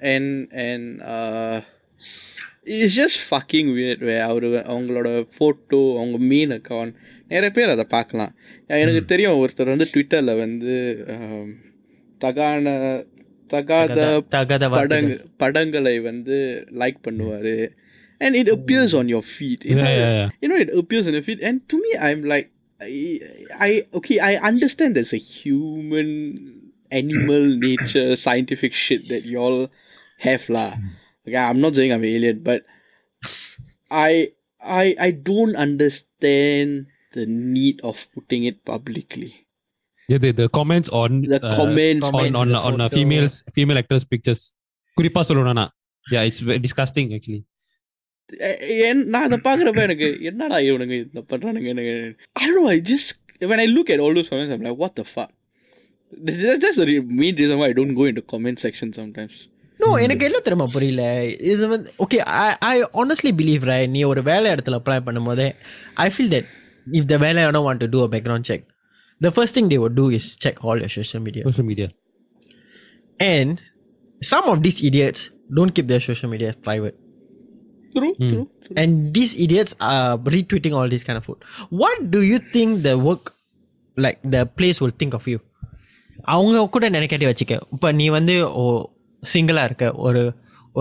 and 0.00 0.32
and 0.64 0.88
it's 2.76 2.96
just 2.98 3.20
fucking 3.28 3.70
weird 3.76 4.02
way 4.04 4.16
அவர் 4.22 4.46
அவங்களோட 4.66 5.08
photo 5.36 5.80
அவங்க 5.98 6.18
மீன் 6.30 6.54
account 6.56 6.94
நிறைய 7.30 7.50
பேர் 7.50 7.72
அதை 7.74 7.84
பார்க்கலாம். 7.88 8.32
எனக்கு 8.78 9.00
தெரியும் 9.04 9.38
ஒருத்தர் 9.40 9.72
வந்து 9.72 9.86
ட்விட்டரில் 9.92 10.40
வந்து 10.40 10.74
um, 11.14 11.46
தகான 12.23 12.65
தகாத 13.53 13.99
தகாத 14.35 14.65
படங் 14.77 15.09
படங்களை 15.41 15.95
வந்து 16.09 16.37
லைக் 16.81 16.99
பண்ணுவாரு 17.07 17.55
and 18.25 18.33
it 18.39 18.47
appears 18.55 18.91
on 18.99 19.05
your 19.13 19.23
feed 19.35 19.59
you 19.69 19.75
know, 19.77 19.85
Yeah, 19.89 20.01
yeah, 20.01 20.11
yeah. 20.19 20.29
you 20.41 20.47
know 20.49 20.57
it 20.63 20.69
appears 20.81 21.05
on 21.09 21.13
your 21.17 21.25
feed 21.29 21.39
and 21.47 21.55
to 21.71 21.75
me 21.83 21.91
i'm 22.07 22.21
like 22.33 22.47
I, 22.87 22.91
I 23.67 23.69
okay 23.99 24.17
i 24.27 24.33
understand 24.49 24.89
there's 24.97 25.13
a 25.19 25.23
human 25.37 26.09
animal 26.99 27.43
nature 27.67 28.09
scientific 28.25 28.73
shit 28.83 29.01
that 29.11 29.23
y'all 29.33 29.59
have 30.27 30.45
lah 30.55 30.71
okay 31.25 31.41
i'm 31.47 31.61
not 31.65 31.73
saying 31.77 31.91
i'm 31.95 32.05
an 32.09 32.13
alien 32.17 32.39
but 32.49 32.61
i 33.89 34.11
i 34.83 34.85
i 35.07 35.09
don't 35.31 35.55
understand 35.67 36.69
the 37.17 37.25
need 37.57 37.77
of 37.89 38.07
putting 38.15 38.43
it 38.51 38.57
publicly 38.73 39.31
Yeah, 40.09 40.17
the, 40.17 40.31
the 40.33 40.47
comments 40.57 40.89
on 40.99 41.11
the 41.23 41.37
uh, 41.39 41.51
comments 41.57 42.07
on 42.09 42.23
on, 42.39 42.47
the 42.49 42.59
on 42.59 42.73
uh, 42.75 42.85
photo. 42.85 42.95
females 42.95 43.35
female 43.57 43.79
actors 43.81 44.03
pictures 44.13 44.41
குறிப்பா 44.97 45.21
சொல்லணும்னா 45.27 45.65
yeah 46.05 46.23
it's 46.29 46.39
very 46.47 46.61
disgusting 46.65 47.07
actually 47.17 47.41
எ- 48.49 48.59
என் 48.87 49.03
நான் 49.13 49.25
அதை 49.27 49.37
பார்க்குறப்ப 49.45 49.81
எனக்கு 49.87 50.07
என்னடா 50.29 50.57
இவனுங்க 50.67 50.95
இந்த 51.05 51.21
பண்ணுறானுங்க 51.31 51.69
எனக்கு 51.73 51.93
I 52.35 52.45
don't 52.45 52.57
know 52.57 52.67
I 52.73 52.81
just 52.91 53.09
when 53.51 53.61
I 53.65 53.69
look 53.75 53.89
at 53.95 54.01
all 54.03 54.13
those 54.17 54.29
comments 54.31 54.53
I'm 54.55 54.65
like 54.67 54.79
what 54.83 54.93
the 54.99 55.05
fuck 55.13 55.31
That- 56.27 56.59
that's 56.63 56.79
the 56.81 56.87
re- 56.89 57.07
main 57.21 57.35
reason 57.41 57.57
why 57.61 57.67
I 57.71 57.77
don't 57.79 57.95
go 57.99 58.05
into 58.11 58.23
comment 58.33 58.59
section 58.65 58.91
sometimes 58.99 59.35
no 59.79 59.89
எனக்கு 60.05 60.25
என்ன 60.27 60.39
தெரியுமா 60.45 60.65
புரியல 60.73 61.03
இது 61.51 61.63
வந்து 61.71 61.89
okay 62.03 62.17
I 62.39 62.47
I 62.67 62.73
honestly 63.01 63.31
believe 63.39 63.63
right 63.69 63.93
நீ 63.95 64.01
ஒரு 64.11 64.21
வேலை 64.29 64.47
இடத்துல 64.55 64.79
அப்ளை 64.81 64.97
பண்ணும்போதே 65.07 65.47
ஐ 66.03 66.09
ஃபீல் 66.15 66.33
தட் 66.35 66.49
இஃப் 66.99 67.07
த 67.11 67.17
வேலை 67.23 67.39
எவனோ 67.47 67.61
want 67.67 67.83
to 67.83 67.89
do 67.95 68.01
a 68.07 68.11
background 68.15 68.49
check 68.51 68.65
the 69.21 69.31
first 69.35 69.55
thing 69.57 69.69
they 69.73 69.77
would 69.83 69.95
do 70.01 70.07
is 70.17 70.25
check 70.43 70.57
all 70.65 70.77
your 70.83 70.91
social 70.97 71.21
media 71.27 71.43
social 71.49 71.67
media 71.71 71.87
and 73.19 73.55
some 74.21 74.45
of 74.53 74.57
these 74.65 74.79
idiots 74.89 75.21
don't 75.57 75.73
keep 75.77 75.87
their 75.91 76.03
social 76.09 76.29
media 76.33 76.49
private 76.67 76.95
true 77.95 78.13
true 78.21 78.43
true 78.63 78.75
and 78.81 78.91
these 79.17 79.33
idiots 79.45 79.71
are 79.91 80.11
retweeting 80.35 80.73
all 80.79 80.89
this 80.95 81.03
kind 81.07 81.17
of 81.21 81.25
food 81.29 81.39
what 81.83 81.97
do 82.15 82.21
you 82.31 82.39
think 82.55 82.69
the 82.87 82.95
work 83.09 83.25
like 83.97 84.19
the 84.35 84.43
place 84.59 84.77
will 84.83 84.95
think 85.01 85.15
of 85.19 85.25
you 85.33 85.39
அவங்க 86.33 86.63
கூட 86.73 86.85
நினைக்காட்டி 86.95 87.27
வச்சுக்க 87.29 87.55
இப்போ 87.73 87.87
நீ 87.99 88.05
வந்து 88.15 88.33
ஓ 88.61 88.63
சிங்கிளாக 89.23 89.69
இருக்க 89.69 89.85
ஒரு 90.07 90.21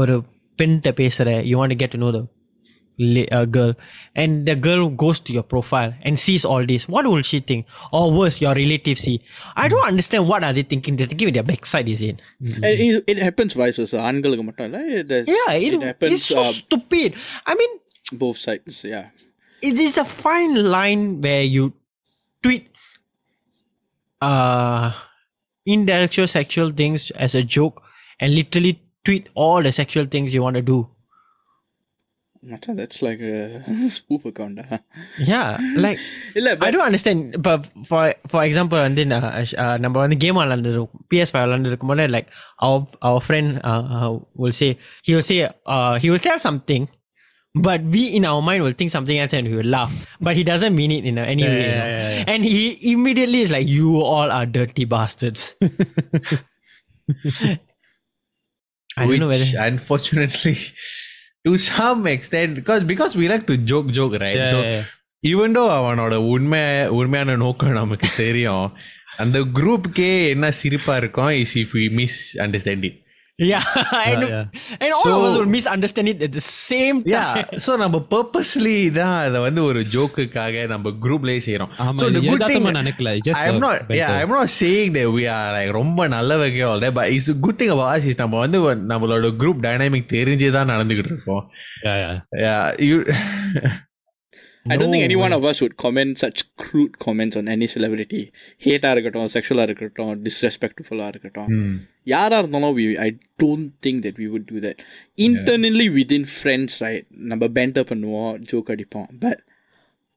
ஒரு 0.01 0.15
பெண்கிட்ட 0.59 0.91
பேசுகிற 0.99 1.31
you 1.51 1.55
want 1.61 1.77
get 1.83 1.97
know 2.03 2.09
the 2.17 2.21
girl 3.55 3.73
and 4.23 4.37
the 4.49 4.55
girl 4.67 4.85
goes 5.03 5.21
to 5.27 5.33
your 5.37 5.47
profile 5.55 5.93
and 6.09 6.19
cheese 6.25 6.45
all 6.53 6.67
this 6.73 6.85
what 6.95 7.09
will 7.13 7.29
she 7.33 7.41
think 7.51 7.65
R 7.99 8.11
verse 8.19 8.39
your 8.45 8.59
relative 8.65 8.99
C 9.07 9.15
I 9.63 9.67
don't 9.73 9.89
understand 9.91 10.29
what 10.33 10.47
are 10.49 10.57
the 10.61 10.65
thinking 10.73 10.99
the 11.01 11.07
thinking 11.13 11.35
their 11.39 11.47
back 11.53 11.69
side 11.75 11.91
is 11.95 12.05
in 12.11 12.19
And 12.69 12.81
it, 12.87 13.11
it 13.13 13.21
happens 13.27 13.55
vice 13.63 13.79
versa 13.83 14.01
ஆண்களுக்கு 14.09 14.45
மட்டும் 14.49 14.69
இல்லை 14.71 14.83
it, 14.99 15.07
does- 15.13 15.31
yeah 15.37 15.51
it, 15.67 15.73
it 15.79 15.85
happens 15.91 16.15
it's 16.17 16.27
so 16.35 16.43
uh, 16.45 16.53
stupid 16.61 17.11
i 17.53 17.57
mean 17.61 17.73
both 18.25 18.39
sides 18.47 18.77
yeah 18.93 19.07
it 19.63 19.79
is 19.87 19.97
a 20.05 20.09
fine 20.23 20.55
line 20.77 21.03
where 21.25 21.47
you 21.57 21.65
tweet 22.45 22.65
uh 24.23 24.87
intellectual 25.67 26.29
sexual 26.29 26.71
things 26.81 27.11
as 27.27 27.35
a 27.35 27.45
joke 27.57 27.77
and 28.21 28.35
literally 28.35 28.73
tweet 29.05 29.27
all 29.35 29.63
the 29.63 29.73
sexual 29.73 30.07
things 30.15 30.35
you 30.37 30.43
want 30.43 30.57
to 30.57 30.65
do 30.73 30.79
மச்சான் 32.51 32.77
that's 32.81 32.99
like 33.07 33.21
a 33.31 33.35
spoof 33.97 34.23
account 34.29 34.59
ah. 34.65 34.79
yeah 35.31 35.49
like 35.85 35.99
இல்ல 36.39 36.51
I 36.67 36.71
don't 36.75 36.87
understand 36.91 37.19
but 37.49 37.67
for 37.91 38.03
for 38.33 38.41
example 38.49 38.79
வந்து 38.87 39.03
நான், 39.11 39.27
uh, 39.65 39.75
நம்ம 39.85 39.97
வந்து 40.05 40.17
game 40.25 40.39
விளாண்டுருக்கோம் 40.43 40.95
PS 41.11 41.33
five 41.33 41.45
விளாண்டுருக்கும் 41.47 41.91
போது 41.93 42.07
like 42.17 42.29
our 42.67 42.79
our 43.09 43.21
friend 43.29 43.51
uh, 43.73 43.83
uh, 43.97 44.11
will 44.43 44.57
say 44.61 44.71
he 45.09 45.13
will 45.17 45.27
say 45.33 45.39
uh, 45.75 45.95
he 46.05 46.09
will 46.13 46.25
tell 46.29 46.41
something 46.49 46.85
but 47.67 47.81
we 47.95 48.03
in 48.17 48.25
our 48.31 48.43
mind 48.49 48.61
will 48.65 48.77
think 48.81 48.91
something 48.97 49.17
else 49.23 49.33
and 49.39 49.47
we 49.51 49.55
will 49.61 49.71
laugh 49.79 49.95
but 50.27 50.35
he 50.41 50.45
doesn't 50.51 50.75
mean 50.81 50.93
it 50.99 51.05
in 51.11 51.17
a- 51.23 51.29
any 51.35 51.45
Yeah, 51.47 51.55
way 51.57 51.63
you 51.69 51.73
yeah, 51.73 51.81
know. 51.81 51.89
yeah, 51.95 52.11
yeah. 52.17 52.33
and 52.33 52.41
he 52.55 52.65
immediately 52.95 53.41
is 53.47 53.53
like 53.57 53.69
you 53.79 53.89
all 54.13 54.31
are 54.39 54.47
dirty 54.59 54.85
bastards 54.95 55.41
I 58.97 59.07
don't 59.07 59.21
know 59.23 59.31
which 59.33 59.43
whether 59.45 59.67
unfortunately 59.73 60.57
to 61.46 61.54
some 61.70 62.04
extent 62.08 62.56
because 62.60 62.84
because 62.86 63.16
we 63.16 63.28
like 63.28 63.46
to 63.46 63.58
joke 63.66 63.90
joke 63.92 64.16
right 64.18 64.46
so 64.54 64.60
even 65.24 65.52
though 65.52 65.64
அவனோட 65.72 66.16
உண்மை 66.32 66.64
உண்மையான 66.98 67.36
நோக்கம் 67.36 67.72
நமக்கு 67.72 68.08
தெரியும் 68.18 68.66
அந்த 69.18 69.40
குரூப்புக்கே 69.54 70.12
என்ன 70.30 70.46
சிரிப்பா 70.52 70.96
இருக்கும் 70.96 71.34
is 71.36 71.56
if 71.58 71.74
we 71.76 71.86
misunderstanding 72.38 72.98
Yeah, 73.39 73.67
and, 74.07 74.23
yeah. 74.25 74.41
and 74.83 74.91
all 74.95 75.05
of 75.09 75.23
us 75.27 75.29
So- 75.29 75.37
will 75.37 75.51
misunderstand 75.53 76.09
it 76.11 76.23
at 76.23 76.33
the 76.33 76.43
same 76.47 76.97
time. 76.99 77.13
Yeah 77.13 77.23
so 77.65 77.73
நம்ம 77.83 77.99
பர்பஸ்லி 78.11 78.75
தான் 78.99 79.15
அதை 79.21 79.39
வந்து 79.45 79.61
ஒரு 79.65 79.81
ஜோக்குக்காக 79.95 80.65
நம்ம 80.73 80.93
குரூப்லயே 81.05 81.41
செய்யறோம் 81.47 81.73
ஆமா 81.85 81.97
So 82.03 82.09
the 82.09 82.21
இது 82.21 82.21
good 82.25 82.43
thing- 82.43 82.59
யதார்த்தமா 82.59 82.73
நினைக்கல 82.81 83.13
just 83.29 83.41
I'm 83.45 83.57
a 83.57 83.63
not 83.65 83.79
better. 83.87 83.99
yeah 84.01 84.13
I'm 84.19 84.33
not 84.37 84.51
saying 84.59 84.91
that 84.99 85.09
we 85.17 85.25
are 85.37 85.49
like 85.57 85.71
ரொம்ப 85.81 86.09
நல்லவங்க 86.17 86.67
all 86.71 86.83
that 86.85 86.95
but 86.99 87.09
it's 87.15 87.29
a 87.29 87.41
good 87.47 87.59
thing 87.61 87.73
about 87.77 87.91
us 87.95 88.07
is 88.13 88.19
நம்ம 88.23 88.43
வந்து 88.45 88.61
ஒரு- 88.67 88.85
நம்மளோட 88.93 89.31
குரூப் 89.43 89.65
டைனாமிக் 89.67 90.13
தெரிஞ்சே 90.17 90.51
தான் 90.59 90.73
நடந்துகிட்டு 90.75 91.13
இருக்கோம் 91.15 91.45
yeah 91.89 91.99
yeah 92.05 92.15
yeah 92.47 92.61
you 92.89 92.99
I 94.66 94.76
don't 94.78 94.94
think 94.94 95.06
any 95.08 95.18
one 95.26 95.34
of 95.36 95.44
us 95.50 95.60
would 95.64 95.76
comment 95.84 96.16
such 96.22 96.40
crude 96.62 96.94
comments 97.06 97.38
on 97.40 97.50
any 97.56 97.68
celebrity 97.74 98.22
ஹேட்டாக 98.66 98.94
இருக்கட்டும் 98.96 99.28
செக்ஷுவலாக 99.34 99.68
இருக்கட்டும் 99.70 100.14
டிஸ்ரெஸ்பெக்ட்ஃபுல்லாக 100.24 101.10
இருக்கட்டும். 101.14 101.50
Hmm. 101.52 101.74
யாராக 102.14 102.40
இருந்தாலும் 102.42 102.74
we 102.78 102.86
I 103.06 103.10
don't 103.44 103.68
think 103.86 104.00
that 104.06 104.18
we 104.22 104.28
would 104.34 104.48
do 104.52 104.58
that 104.66 104.80
internally 105.18 105.88
within 105.98 106.28
friends 106.36 106.78
right 106.86 107.06
நம்ம 107.32 107.48
banter 107.48 107.88
பண்ணுவோம் 107.92 108.34
joke 108.52 108.72
அடிப்போம். 108.76 109.08
பட் 109.20 109.44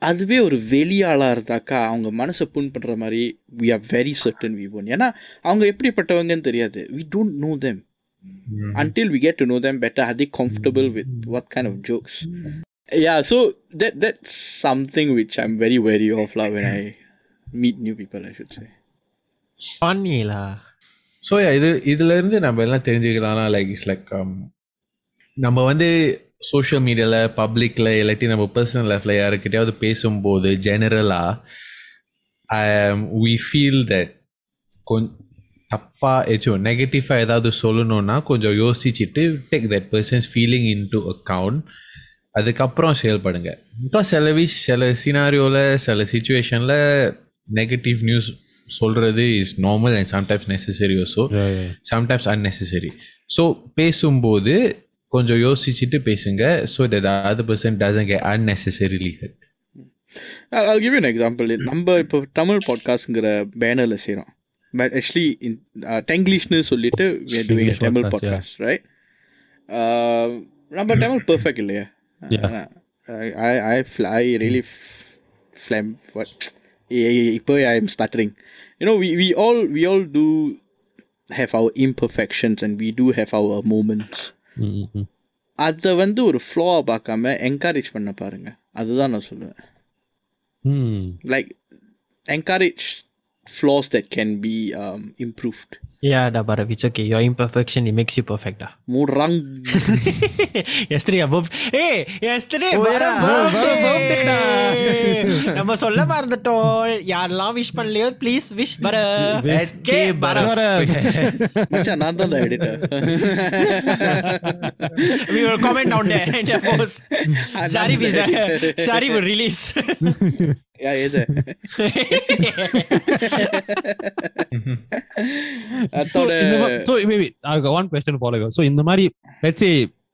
அதுவே 0.03 0.39
ஒரு 0.39 0.57
வெளியாளாக 0.71 1.35
இருந்தாக்கா 1.37 1.79
அவங்க 1.91 2.09
மனசை 2.21 2.47
புண் 2.53 2.71
பண்ணுற 2.75 2.97
மாதிரி 2.97 3.23
we 3.59 3.71
are 3.77 3.85
very 3.93 4.15
certain 4.25 4.57
we 4.61 4.71
won 4.71 4.89
ஏன்னா 4.95 5.09
அவங்க 5.41 5.65
எப்படிப்பட்டவங்கன்னு 5.73 6.41
தெரியாது. 6.41 6.83
We 6.97 7.05
don't 7.17 7.37
know 7.47 7.53
them 7.67 7.81
until 8.83 9.13
we 9.15 9.21
get 9.27 9.41
to 9.43 9.47
know 9.47 9.59
them 9.59 9.81
better 9.83 10.07
or 10.09 10.15
the 10.15 10.29
comfortable 10.39 10.91
with 10.93 11.15
what 11.27 11.51
kind 11.55 11.71
of 11.73 11.81
jokes 11.91 12.19
yeah 13.06 13.20
so 13.22 13.38
that 13.74 13.94
that's 14.00 14.34
something 14.66 15.08
which 15.16 15.36
i'm 15.40 15.56
very 15.58 15.80
wary 15.80 16.10
of 16.24 16.36
lah 16.40 16.48
when 16.56 16.66
i 16.72 16.82
meet 17.48 17.78
new 17.80 17.96
people 17.96 18.22
i 18.26 18.34
should 18.34 18.54
say 18.60 18.68
Funny 19.80 20.20
lah. 20.26 20.52
So 21.24 21.36
இது 21.58 21.68
இதுல 21.92 22.16
இருந்து 22.18 22.38
நம்ம 22.40 22.64
எல்லாம் 22.64 22.86
தெரிஞ்சுக்கலாம்னா 22.88 23.44
like 23.54 23.70
it's 23.74 23.88
like 23.90 24.10
நம்ம 25.36 25.60
வந்து 25.64 25.88
social 26.50 26.84
மீடியாவில் 26.88 27.30
பப்ளிக்கில் 27.38 27.92
இல்லாட்டி 28.00 28.28
நம்ம 28.32 28.46
பர்சனல் 28.56 28.90
லைஃப்பில் 28.92 29.14
யாருக்கிட்டையாவது 29.20 29.74
பேசும்போது 29.84 30.50
ஜெனரலாக 30.66 31.32
வி 33.24 33.36
ஃபீல் 33.46 33.82
தட் 33.94 34.12
கொஞ்சம் 34.88 35.16
தப்பாக 35.72 36.26
ஏச்சும் 36.34 36.66
நெகட்டிவாக 36.68 37.26
ஏதாவது 37.26 37.52
சொல்லணும்னா 37.62 38.18
கொஞ்சம் 38.32 38.58
யோசிச்சுட்டு 38.64 39.24
take 39.52 39.70
that 39.74 39.88
persons 39.94 40.28
feeling 40.34 40.68
in 40.74 40.86
to 40.96 41.02
account 41.14 41.62
அதுக்கப்புறம் 42.39 42.95
செயல்படுங்க. 43.03 43.51
பிகாஸ் 43.85 44.11
சில 44.13 44.33
விஷ் 44.33 44.59
சில 44.69 44.93
சினாரியோவில் 45.05 45.75
சில 45.75 46.03
சுச்சுவேஷனில் 46.13 47.17
நெகட்டிவ் 47.55 48.03
நியூஸ் 48.03 48.29
சொல்கிறது 48.67 49.39
is 49.39 49.61
normal 49.61 49.97
and 49.99 50.11
sometimes 50.17 50.51
necessary 50.55 50.97
yeah 51.37 51.71
sometimes 51.95 52.29
unnecessary. 52.35 52.91
So 53.37 53.45
பேசும்போது 53.75 54.55
கொஞ்சம் 55.09 55.37
யோசிச்சுட்டு 55.37 55.99
பேசுங்க 56.09 56.67
so 56.77 56.81
that 56.95 57.07
other 57.29 57.47
person 57.51 57.79
doesn't 57.83 58.11
hurt. 59.21 59.37
I'll 60.51 60.67
I'll 60.71 60.81
give 60.81 60.95
you 60.97 61.03
an 61.05 61.09
example. 61.15 61.57
நம்ம 61.65 61.99
இப்போ 61.99 62.27
தமிழ் 62.33 62.59
பாட்காஸ்ட்ங்கிற 62.67 63.29
பேனரில் 63.59 63.95
செய்கிறோம் 63.95 64.33
பட் 64.71 64.93
ஆக்சுவலி 64.93 65.27
டெங்கிலீஷ்னு 66.13 66.61
சொல்லிட்டு 66.61 67.05
we 67.27 67.35
are 67.35 67.47
doing 67.51 67.61
a 67.61 67.65
English 67.65 67.79
தமிழ் 67.79 68.03
podcast, 68.03 68.15
பாட்காஸ்ட் 68.15 68.57
ரைட் 68.57 68.85
நம்ம 70.69 70.97
தமிழ் 70.97 71.25
பெர்ஃபெக்ட் 71.27 71.59
இல்லையா. 71.59 71.85
Yeah. 72.21 72.69
I 73.07 73.33
I 73.33 73.61
I, 73.61 73.85
fly, 73.97 74.37
really 74.37 74.59
f- 74.59 75.19
flam 75.69 75.95
what 76.15 76.27
இப்போ 77.33 77.71
I 77.71 77.79
am 77.79 77.89
stuttering 77.99 78.35
you know 78.79 78.93
we 79.03 79.11
we 79.17 79.37
all 79.37 79.73
we 79.73 79.89
all 79.89 80.11
do 80.11 80.53
have 81.29 81.49
our 81.51 81.73
imperfections 81.75 82.57
and 82.61 82.83
we 82.83 82.91
do 82.95 83.13
have 83.13 83.31
our 83.31 83.65
moments 83.65 85.07
அதை 85.55 85.95
வந்து 85.95 86.25
ஒரு 86.25 86.39
ஃப்ளோவாக 86.39 86.83
பார்க்காம 86.87 87.37
encourage 87.49 87.85
பண்ண 87.93 88.13
பாருங்க. 88.13 88.57
அதுதான் 88.73 89.11
நான் 89.11 89.23
சொல்லுவேன். 89.31 89.57
Hmm. 90.69 91.11
Like 91.25 91.51
encourage 92.31 93.08
flaws 93.48 93.90
that 93.90 94.10
can 94.10 94.40
be 94.40 94.74
um, 94.74 95.16
improved. 95.20 95.78
Yeah, 96.04 96.28
dah 96.30 96.44
Bharat, 96.44 96.68
it's 96.70 96.84
okay. 96.84 97.04
Your 97.04 97.22
imperfection, 97.22 97.88
it 97.88 97.96
makes 97.96 98.18
you 98.20 98.24
perfect 98.24 98.60
dah. 98.60 98.72
Murang. 98.92 99.64
yesterday, 100.94 101.22
above. 101.24 101.48
Hey, 101.72 102.20
yesterday, 102.22 102.72
Oh, 102.76 102.84
Bharat 102.84 103.14
yeah. 103.16 103.24
birthday. 103.24 103.64
Bharat 103.64 103.84
birthday 103.88 105.04
நம்ம 105.58 105.76
சொல்ல 105.84 106.02
மறந்துட்டோம் 106.12 106.72
யாரெல்லாம் 107.12 107.56
wish 107.60 107.74
பண்ணலையோ 107.80 108.08
please 108.22 108.48
wish 108.60 108.76
Bharat 108.86 109.48
At 109.58 109.72
K 109.90 110.00
K 110.08 110.16
Bharat 110.24 110.62
மச்சான் 111.74 112.02
நான் 112.04 112.20
தான் 112.22 112.36
editor. 112.46 112.74
we 115.36 115.42
will 115.48 115.60
comment 115.68 115.90
down 115.96 116.08
there 116.14 116.28
in 116.42 116.46
the 116.52 116.60
post 116.68 116.98
Sharif 117.76 118.02
is 118.10 118.14
there 118.20 118.74
Sharif 118.88 119.12
will 119.16 119.28
release 119.34 119.62
yeah, 120.86 120.96
எது 121.06 121.22
so 126.16 126.22
அதோட 126.22 126.32
இந்த 126.46 126.56
மா- 126.62 126.72
so 126.88 126.94
wait 127.10 127.20
wait 127.24 127.36
I 127.52 127.60
got 127.66 127.74
one 127.80 127.88
question 127.94 128.16
for 128.24 128.32
you 128.42 128.50
so 128.58 128.64
இந்த 128.72 128.84
மாதிரி 128.90 129.06
let's 129.46 129.62
say 129.66 129.74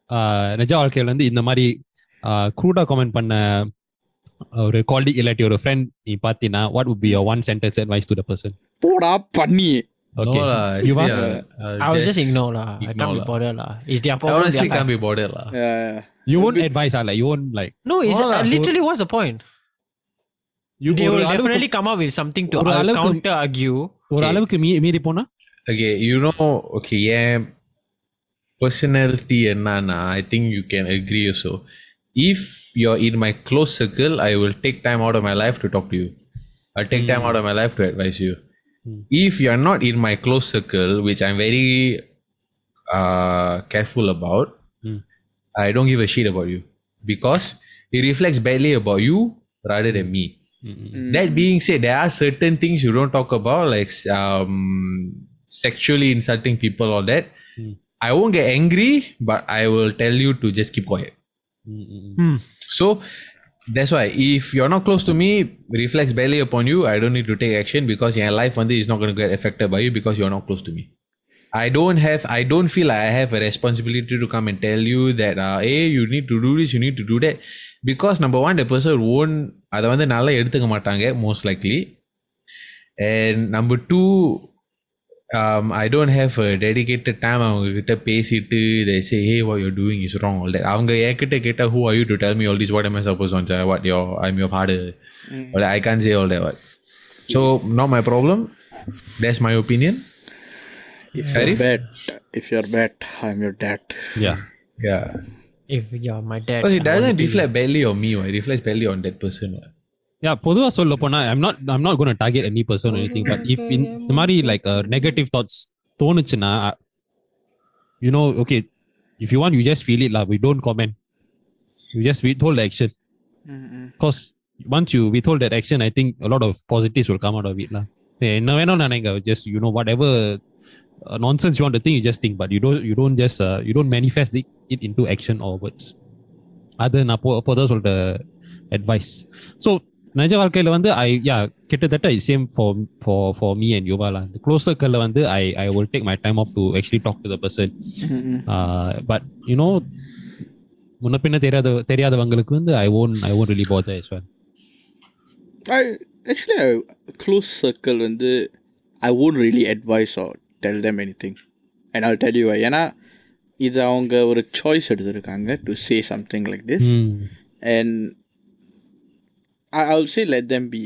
uh, 0.10 0.48
நிஜ 0.62 0.72
வாழ்க்கையில 0.82 1.10
இருந்து 1.12 1.30
இந்த 1.32 1.44
மாதிரி 1.50 1.68
க்ரூடா 2.60 2.84
கமெண்ட் 2.92 3.16
பண்ண 3.18 3.34
ஒரு 4.66 4.80
காலிக் 4.92 5.20
இல்லாட்டி 5.22 5.44
ஒரு 5.50 5.58
ஃப்ரெண்ட் 5.62 5.86
நீ 6.08 6.14
பாத்தீங்கன்னா 6.26 6.64
what 6.76 6.90
would 6.90 7.02
be 7.06 7.12
your 7.16 7.24
one 7.34 7.42
sentence 7.50 7.78
advice 7.84 8.06
to 8.12 8.18
the 8.20 8.26
person 8.32 8.52
போடா 8.86 9.14
பண்ணி 9.40 9.72
okay 10.16 10.40
No 10.40 10.46
lah, 10.50 10.62
you 10.88 10.94
actually, 10.94 10.96
want 11.00 11.12
uh, 11.16 11.66
uh, 11.66 11.74
I 11.84 11.90
will 11.92 12.06
just 12.08 12.20
ignore 12.24 12.52
lah 12.56 12.70
I 12.70 12.88
ignore 12.92 12.96
can't 13.00 13.14
be 13.16 13.22
lah. 13.22 13.28
bothered 13.32 13.58
lah 13.60 13.72
it's 13.92 14.02
their 14.06 14.16
I 14.16 14.20
problem 14.22 14.38
honestly 14.38 14.60
their 14.62 14.72
can't 14.76 14.90
life. 14.90 14.94
be 14.94 15.06
bothered 15.06 15.32
lah. 15.38 15.46
Yeah, 15.60 15.92
you 16.32 16.38
won't 16.44 16.60
advise 16.68 16.94
ah 17.00 17.04
like 17.10 17.18
you 17.22 17.28
won't 17.30 17.46
like 17.60 17.72
no 17.92 17.98
it's 18.08 18.22
No 18.22 18.28
lah, 18.32 18.40
uh, 18.40 18.48
literally 18.54 18.82
what's 18.88 19.02
the 19.04 19.10
point 19.18 19.38
you 20.82 20.92
they 21.00 21.08
ஒரு 21.08 21.16
will 21.16 21.26
அளவுக்கு- 21.30 21.48
definitely 21.48 21.70
come 21.78 21.88
up 21.92 21.98
with 22.04 22.14
something 22.20 22.46
to 22.52 22.58
ஒரு 22.62 22.72
uh, 22.74 22.80
அளவுக்கு- 22.82 23.08
counter 23.08 23.34
argue 23.44 23.78
ஒரு 24.14 24.22
Okay. 24.22 24.30
அளவுக்கு 24.32 24.58
me- 24.66 24.80
மீறி 24.86 25.02
போனா 25.08 25.24
Okay, 25.72 25.90
you 26.10 26.18
know, 26.24 26.46
okay, 26.78 27.00
yeah, 27.10 27.34
personality 28.64 29.40
என்னன்னா 29.54 29.98
I 30.20 30.22
think 30.32 30.44
you 30.56 30.64
can 30.74 30.86
agree 30.98 31.26
also. 31.32 31.52
If 32.32 32.40
you're 32.82 33.00
in 33.08 33.16
my 33.24 33.32
close 33.50 33.72
circle, 33.82 34.16
I 34.30 34.36
will 34.42 34.56
take 34.64 34.78
time 34.88 35.02
out 35.08 35.16
of 35.20 35.24
my 35.30 35.36
life 35.44 35.58
to 35.64 35.68
talk 35.76 35.86
to 35.92 35.98
you. 36.02 36.08
I'll 36.76 36.90
take 36.94 37.06
time 37.12 37.24
out 37.28 37.36
of 37.40 37.44
my 37.50 37.56
life 37.62 37.74
to 37.80 37.84
advise 37.92 38.18
you. 38.26 38.34
Hmm. 38.86 39.00
If 39.26 39.34
you're 39.44 39.62
not 39.70 39.80
in 39.90 39.98
my 40.08 40.14
close 40.26 40.48
circle, 40.56 40.94
which 41.08 41.22
I'm 41.28 41.38
very 41.48 41.68
uh, 43.00 43.56
careful 43.76 44.08
about, 44.18 44.48
Hmm. 44.86 45.00
I 45.66 45.72
don't 45.76 45.90
give 45.92 46.02
a 46.08 46.10
shit 46.14 46.28
about 46.34 46.48
you 46.54 46.60
because 47.06 47.46
it 47.98 48.02
reflects 48.12 48.40
badly 48.50 48.74
about 48.82 49.02
you 49.10 49.18
rather 49.74 49.92
than 49.98 50.08
me. 50.18 50.26
Mm-mm. 50.65 51.13
That 51.13 51.35
being 51.35 51.61
said, 51.61 51.83
there 51.83 51.99
are 51.99 52.09
certain 52.09 52.57
things 52.57 52.83
you 52.83 52.93
don't 52.93 53.11
talk 53.11 53.33
about, 53.33 53.69
like 53.69 53.91
um, 54.11 55.27
sexually 55.47 56.11
insulting 56.11 56.57
people 56.57 56.93
or 56.93 57.03
that. 57.03 57.27
Hmm. 57.57 57.73
I 58.01 58.13
won't 58.13 58.33
get 58.33 58.51
angry, 58.51 59.17
but 59.21 59.45
I 59.49 59.69
will 59.69 59.93
tell 59.93 60.13
you 60.13 60.35
to 60.35 60.53
just 60.53 60.73
keep 60.73 60.87
quiet. 60.87 61.15
Mm-mm. 61.69 62.41
So 62.61 63.01
that's 63.73 63.93
why 63.93 64.13
if 64.15 64.53
you're 64.53 64.69
not 64.69 64.85
close 64.85 65.05
to 65.05 65.15
me, 65.15 65.59
reflects 65.71 66.13
badly 66.13 66.41
upon 66.41 66.67
you. 66.67 66.87
I 66.87 66.99
don't 66.99 67.13
need 67.13 67.27
to 67.27 67.37
take 67.37 67.55
action 67.57 67.87
because 67.87 68.17
your 68.17 68.31
life 68.31 68.57
one 68.57 68.69
day 68.69 68.79
is 68.79 68.89
not 68.89 68.99
going 68.99 69.15
to 69.15 69.21
get 69.21 69.33
affected 69.33 69.71
by 69.71 69.81
you 69.81 69.91
because 69.91 70.19
you're 70.19 70.31
not 70.31 70.47
close 70.47 70.63
to 70.63 70.73
me. 70.73 70.91
I 71.54 71.70
don't 71.70 71.98
have 71.98 72.26
I 72.30 72.44
don't 72.44 72.68
feel 72.68 72.88
like 72.88 73.04
I 73.10 73.12
have 73.20 73.32
a 73.34 73.40
responsibility 73.40 74.20
to 74.24 74.28
come 74.28 74.48
and 74.48 74.62
tell 74.62 74.80
you 74.80 75.14
that 75.14 75.38
uh, 75.38 75.60
hey 75.60 75.88
you 75.88 76.06
need 76.08 76.28
to 76.28 76.42
do 76.42 76.58
this, 76.58 76.74
you 76.74 76.80
need 76.80 76.98
to 76.98 77.04
do 77.04 77.20
that. 77.22 77.40
Because 77.84 78.20
number 78.20 78.40
one, 78.40 78.58
the 78.62 78.66
person 78.74 79.00
won't 79.12 79.38
அதை 79.76 79.88
வந்து 79.94 80.06
நல்லா 80.14 80.32
எடுத்துக்க 80.40 80.68
மாட்டாங்க 80.76 81.08
most 81.26 81.42
likely. 81.48 81.76
And 83.10 83.38
number 83.56 83.78
two, 83.90 84.08
um, 85.40 85.72
I 85.72 85.88
don't 85.94 86.12
have 86.20 86.34
a 86.46 86.50
dedicated 86.64 87.18
time 87.26 87.42
அவங்க 87.48 87.72
கிட்ட 87.78 87.94
பேசிட்டு 88.08 88.60
they 88.90 89.00
say 89.10 89.20
hey 89.30 89.40
what 89.50 89.58
you're 89.62 89.78
doing 89.84 90.00
is 90.08 90.16
wrong 90.22 90.38
all 90.44 90.54
that 90.56 90.66
அவங்க 90.72 90.94
என்கிட்ட 91.08 91.38
கேட்டா 91.48 91.66
who 91.74 91.82
are 91.90 91.96
you 92.00 92.06
to 92.12 92.18
tell 92.24 92.36
me 92.40 92.48
all 92.52 92.60
this 92.62 92.72
what 92.76 92.88
am 92.90 92.98
I 93.00 93.04
supposed 93.10 93.34
to 93.36 93.40
answer 93.42 93.60
what 93.72 93.84
your 93.92 94.04
I'm 94.26 94.40
your 94.44 94.52
father 94.58 94.80
Or 95.54 95.60
like, 95.62 95.72
I 95.76 95.80
can't 95.88 96.04
say 96.06 96.14
all 96.20 96.30
that 96.34 96.42
what 96.46 96.58
so 97.34 97.40
not 97.80 97.90
my 97.96 98.02
problem 98.12 98.40
that's 99.24 99.42
my 99.48 99.54
opinion 99.64 99.96
If 101.20 101.26
Sharif? 101.34 101.58
you're 101.60 101.68
bad, 101.68 101.82
if 102.40 102.46
you're 102.52 102.70
bad, 102.78 102.92
I'm 103.28 103.42
your 103.46 103.56
dad. 103.66 103.82
yeah 104.26 104.38
yeah 104.88 105.06
if 105.78 105.86
you're 106.06 106.22
my 106.32 106.40
dad 106.50 106.60
because 106.62 106.76
it 106.78 106.82
I 106.82 106.84
wanna 106.84 106.90
doesn't 106.92 107.18
kill 107.18 107.26
reflect 107.28 107.52
badly 107.58 107.82
on 107.90 107.98
me 108.04 108.12
what. 108.18 108.28
it 108.30 108.36
reflects 108.40 108.64
badly 108.68 108.88
on 108.94 109.00
that 109.06 109.18
person 109.24 109.50
what. 109.58 109.70
yeah 110.26 110.36
பொதுவா 110.46 110.68
சொல்ல 110.78 110.94
போனா 111.02 111.20
i'm 111.32 111.42
not 111.46 111.56
i'm 111.74 111.84
not 111.88 111.96
going 112.00 112.12
to 112.14 112.18
target 112.24 112.44
any 112.52 112.64
person 112.72 112.90
or 112.96 113.00
anything 113.04 113.26
but 113.32 113.42
if 113.54 113.60
in 113.76 113.82
இந்த 114.02 114.14
மாதிரி 114.20 114.36
like 114.52 114.64
uh, 114.74 114.82
negative 114.96 115.28
thoughts 115.34 115.56
தோணுச்சுன்னா 116.02 116.52
uh, 116.70 116.74
you 118.06 118.12
know 118.16 118.26
okay 118.44 118.60
if 119.26 119.30
you 119.34 119.40
want 119.44 119.54
you 119.58 119.64
just 119.72 119.84
feel 119.90 120.02
it 120.08 120.12
lah 120.18 120.24
we 120.34 120.40
don't 120.46 120.62
comment 120.68 120.92
you 121.94 122.02
just 122.10 122.22
withhold 122.28 122.58
the 122.60 122.66
action 122.70 122.90
because 123.94 124.20
once 124.78 124.90
you 124.96 125.04
withhold 125.16 125.42
that 125.46 125.54
action 125.60 125.80
i 125.88 125.92
think 125.98 126.10
a 126.28 126.32
lot 126.34 126.44
of 126.48 126.54
positives 126.76 127.10
will 127.12 127.22
come 127.26 127.38
out 127.42 127.50
of 127.52 127.58
it 127.66 127.72
lah 127.78 127.86
என்ன 128.38 128.54
வேணும் 128.60 128.82
நினைங்க 128.84 129.10
just 129.30 129.44
you 129.54 129.60
know 129.64 129.72
whatever 129.78 130.08
uh, 131.08 131.18
nonsense 131.18 131.58
you 131.60 131.66
want 131.66 131.76
to 131.76 131.84
think, 131.86 131.96
you 131.98 132.04
just 132.12 132.22
think, 132.22 132.36
but 132.38 132.52
you 132.52 132.62
don't 132.66 132.84
you 132.90 132.96
don't 133.02 133.18
just 133.24 133.40
uh, 133.42 133.60
you 133.68 133.74
don't 133.78 133.92
manifest 133.98 134.36
it, 134.36 134.48
it 134.70 134.82
into 134.90 135.06
action 135.16 135.40
or 135.48 135.54
words. 135.66 135.86
அது 136.84 136.98
நான் 137.08 137.18
அப்போ 137.18 137.32
அப்போதான் 137.40 137.72
சொல்ற 137.72 137.92
advice 138.76 139.10
so 139.64 139.70
நிஜ 140.20 140.34
வாழ்க்கையில 140.42 140.70
வந்து 140.76 140.90
I 141.02 141.10
யா 141.30 141.38
கிட்டத்தட்ட 141.72 142.10
same 142.28 142.44
for 142.56 142.78
for 143.04 143.34
for 143.38 143.56
me 143.62 143.68
and 143.78 143.88
யுவாலா 143.92 144.22
இந்த 144.28 144.40
க்ளோஸ் 144.46 144.66
சர்க்கிளில் 144.68 145.02
வந்து 145.04 145.22
I 145.40 145.44
I 145.64 145.66
will 145.76 145.90
take 145.94 146.06
my 146.10 146.16
time 146.26 146.40
off 146.44 146.54
to 146.58 146.64
actually 146.80 147.02
talk 147.08 147.22
to 147.24 147.30
the 147.34 147.38
person 147.44 147.74
but 149.12 149.26
you know 149.52 149.68
முன்ன 151.04 151.20
பின்ன 151.26 151.40
தெரியாத 151.46 151.74
தெரியாதவங்களுக்கு 151.92 152.56
வந்து 152.60 152.74
I 152.86 152.88
won't 153.02 153.14
I 153.30 153.32
won't 153.40 153.52
really 153.54 153.68
path 153.74 153.92
as 154.00 154.08
well 154.14 154.26
I 155.80 155.84
actually 156.32 156.58
a 156.66 157.16
close 157.24 157.50
circle 157.64 158.00
வந்து 158.08 158.32
I 159.04 159.14
won't 159.20 159.40
really 159.46 159.66
advise 159.76 160.14
or 160.24 160.32
tell 160.65 160.81
them 160.81 161.01
anything 161.25 161.39
and 161.95 162.07
all 162.07 162.21
tell 162.25 162.39
you 162.43 162.49
ஏன்னா 162.63 162.83
இது 163.61 163.79
அவங்க 163.83 164.15
ஒரு 164.27 164.43
சாய்ஸ் 164.61 164.89
எடுத்திருக்காங்க 164.93 165.59
to 165.65 165.75
say 165.87 165.97
something 166.11 166.47
like 166.53 166.65
this 166.73 166.89
and 167.75 167.95
I 169.73 169.85
all 169.89 170.09
say 170.15 170.25
let 170.35 170.49
them 170.49 170.69
be 170.71 170.83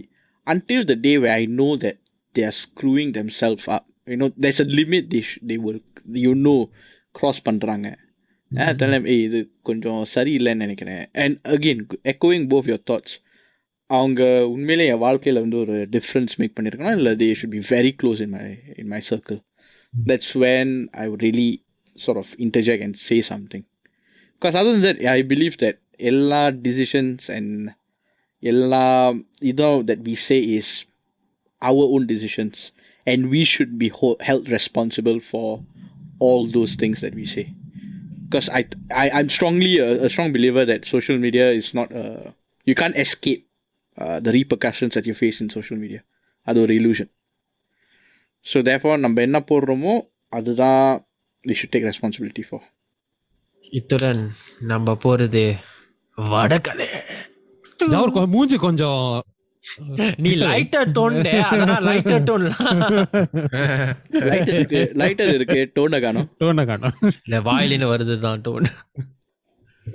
until 0.46 0.84
the 0.84 0.96
day 1.06 1.12
way 1.18 1.30
I 1.36 1.44
know 1.62 1.68
that 1.84 2.00
they 2.34 2.44
are 2.44 2.58
screwing 2.64 3.12
them 3.12 3.32
self 3.40 3.66
up 3.76 3.86
you 4.08 4.16
know 4.16 4.28
there's 4.40 4.60
a 4.60 4.68
limit 4.80 5.08
they 5.14 5.20
they 5.50 5.56
ஒரு 5.62 5.78
you 6.18 6.34
no 6.42 6.56
cross 7.14 7.40
பண்ணுறாங்க 7.44 7.88
அதெல்லாம் 8.50 9.06
ஏய் 9.06 9.22
இது 9.22 9.38
கொஞ்சம் 9.62 10.02
சரியில்லைன்னு 10.14 10.64
நினைக்கிறேன். 10.64 11.02
And 11.14 11.36
again 11.48 11.82
எக்கோயிங் 12.04 12.46
of 12.48 12.68
your 12.70 12.86
thoughts 12.90 13.16
அவங்க 13.90 14.22
உண்மையிலே 14.46 14.86
என் 14.86 14.98
வாழ்க்கையில் 14.98 15.40
வந்து 15.40 15.58
ஒரு 15.58 15.74
டிஃப்ரென்ஸ் 15.90 16.34
மேக் 16.38 16.54
பண்ணியிருக்கணும் 16.56 16.96
இல்லை 16.96 17.12
they 17.16 17.28
should 17.40 17.54
be 17.56 17.62
very 17.70 17.92
close 18.00 18.20
in 18.20 18.30
my 18.30 18.44
in 18.76 18.88
my 18.88 19.00
circle 19.10 19.38
Hmm. 19.94 20.02
that's 20.06 20.34
when 20.34 20.88
I 20.94 21.08
would 21.08 21.22
really 21.22 21.62
sort 21.96 22.18
of 22.18 22.34
interject 22.34 22.82
and 22.82 22.96
say 22.96 23.22
something. 23.22 23.64
Because 24.34 24.54
other 24.54 24.72
than 24.72 24.82
that, 24.82 25.04
I 25.04 25.22
believe 25.22 25.58
that 25.58 25.80
all 26.00 26.52
decisions 26.52 27.28
and 27.28 27.74
all 28.44 29.20
you 29.40 29.52
know 29.52 29.82
that 29.82 30.00
we 30.00 30.14
say 30.14 30.38
is 30.38 30.86
our 31.60 31.82
own 31.82 32.06
decisions, 32.06 32.70
and 33.04 33.30
we 33.30 33.44
should 33.44 33.78
be 33.78 33.90
held 34.20 34.48
responsible 34.48 35.18
for 35.18 35.64
all 36.20 36.46
those 36.46 36.76
things 36.76 37.00
that 37.00 37.14
we 37.14 37.26
say. 37.26 37.52
Because 38.24 38.48
I, 38.50 38.68
I, 38.94 39.10
I'm 39.10 39.28
strongly 39.28 39.78
a, 39.78 40.04
a, 40.04 40.10
strong 40.10 40.32
believer 40.32 40.64
that 40.64 40.84
social 40.84 41.16
media 41.18 41.50
is 41.50 41.72
not 41.72 41.90
a 41.90 42.34
you 42.64 42.74
can't 42.74 42.96
escape 42.96 43.48
uh, 43.96 44.20
the 44.20 44.32
repercussions 44.32 44.94
that 44.94 45.06
you 45.06 45.14
face 45.14 45.40
in 45.40 45.48
social 45.50 45.76
media, 45.76 46.04
other 46.46 46.70
illusion. 46.70 47.08
So 48.40 48.62
therefore 48.62 48.98
நம்ம 48.98 49.20
என்ன 49.20 49.44
போடுறோமோ 49.50 50.00
அதுதான் 50.28 51.06
we 51.48 51.50
should 51.50 51.76
take 51.76 51.92
responsibility 51.92 52.42
for. 52.42 52.60
இத்துடன் 53.70 54.32
நம்ம 54.60 54.98
ஜவர் 57.76 58.12
கொ- 58.12 58.26
மூஞ்சி 58.26 58.56
கொஞ்சம். 58.56 59.22
நீ 60.16 60.34
லைட்டர் 60.34 60.90
தோண்ட 60.90 61.44
அதெல்லாம் 61.44 61.86
லைட்டர் 61.86 62.24
டோன்லாம் 62.24 63.04
லைட்டர் 64.10 64.54
இருக்கு 64.54 64.92
லைட்டர் 64.94 65.34
இருக்கு 65.34 65.70
டோனை 65.74 66.00
காணும். 66.00 66.36
டோனை 66.40 66.66
காணும். 66.66 66.92
இல்ல 67.24 67.52
வாயிலின்னு 67.52 67.88
வருது 67.88 68.18
தான் 68.18 68.40
டோன் 68.40 68.66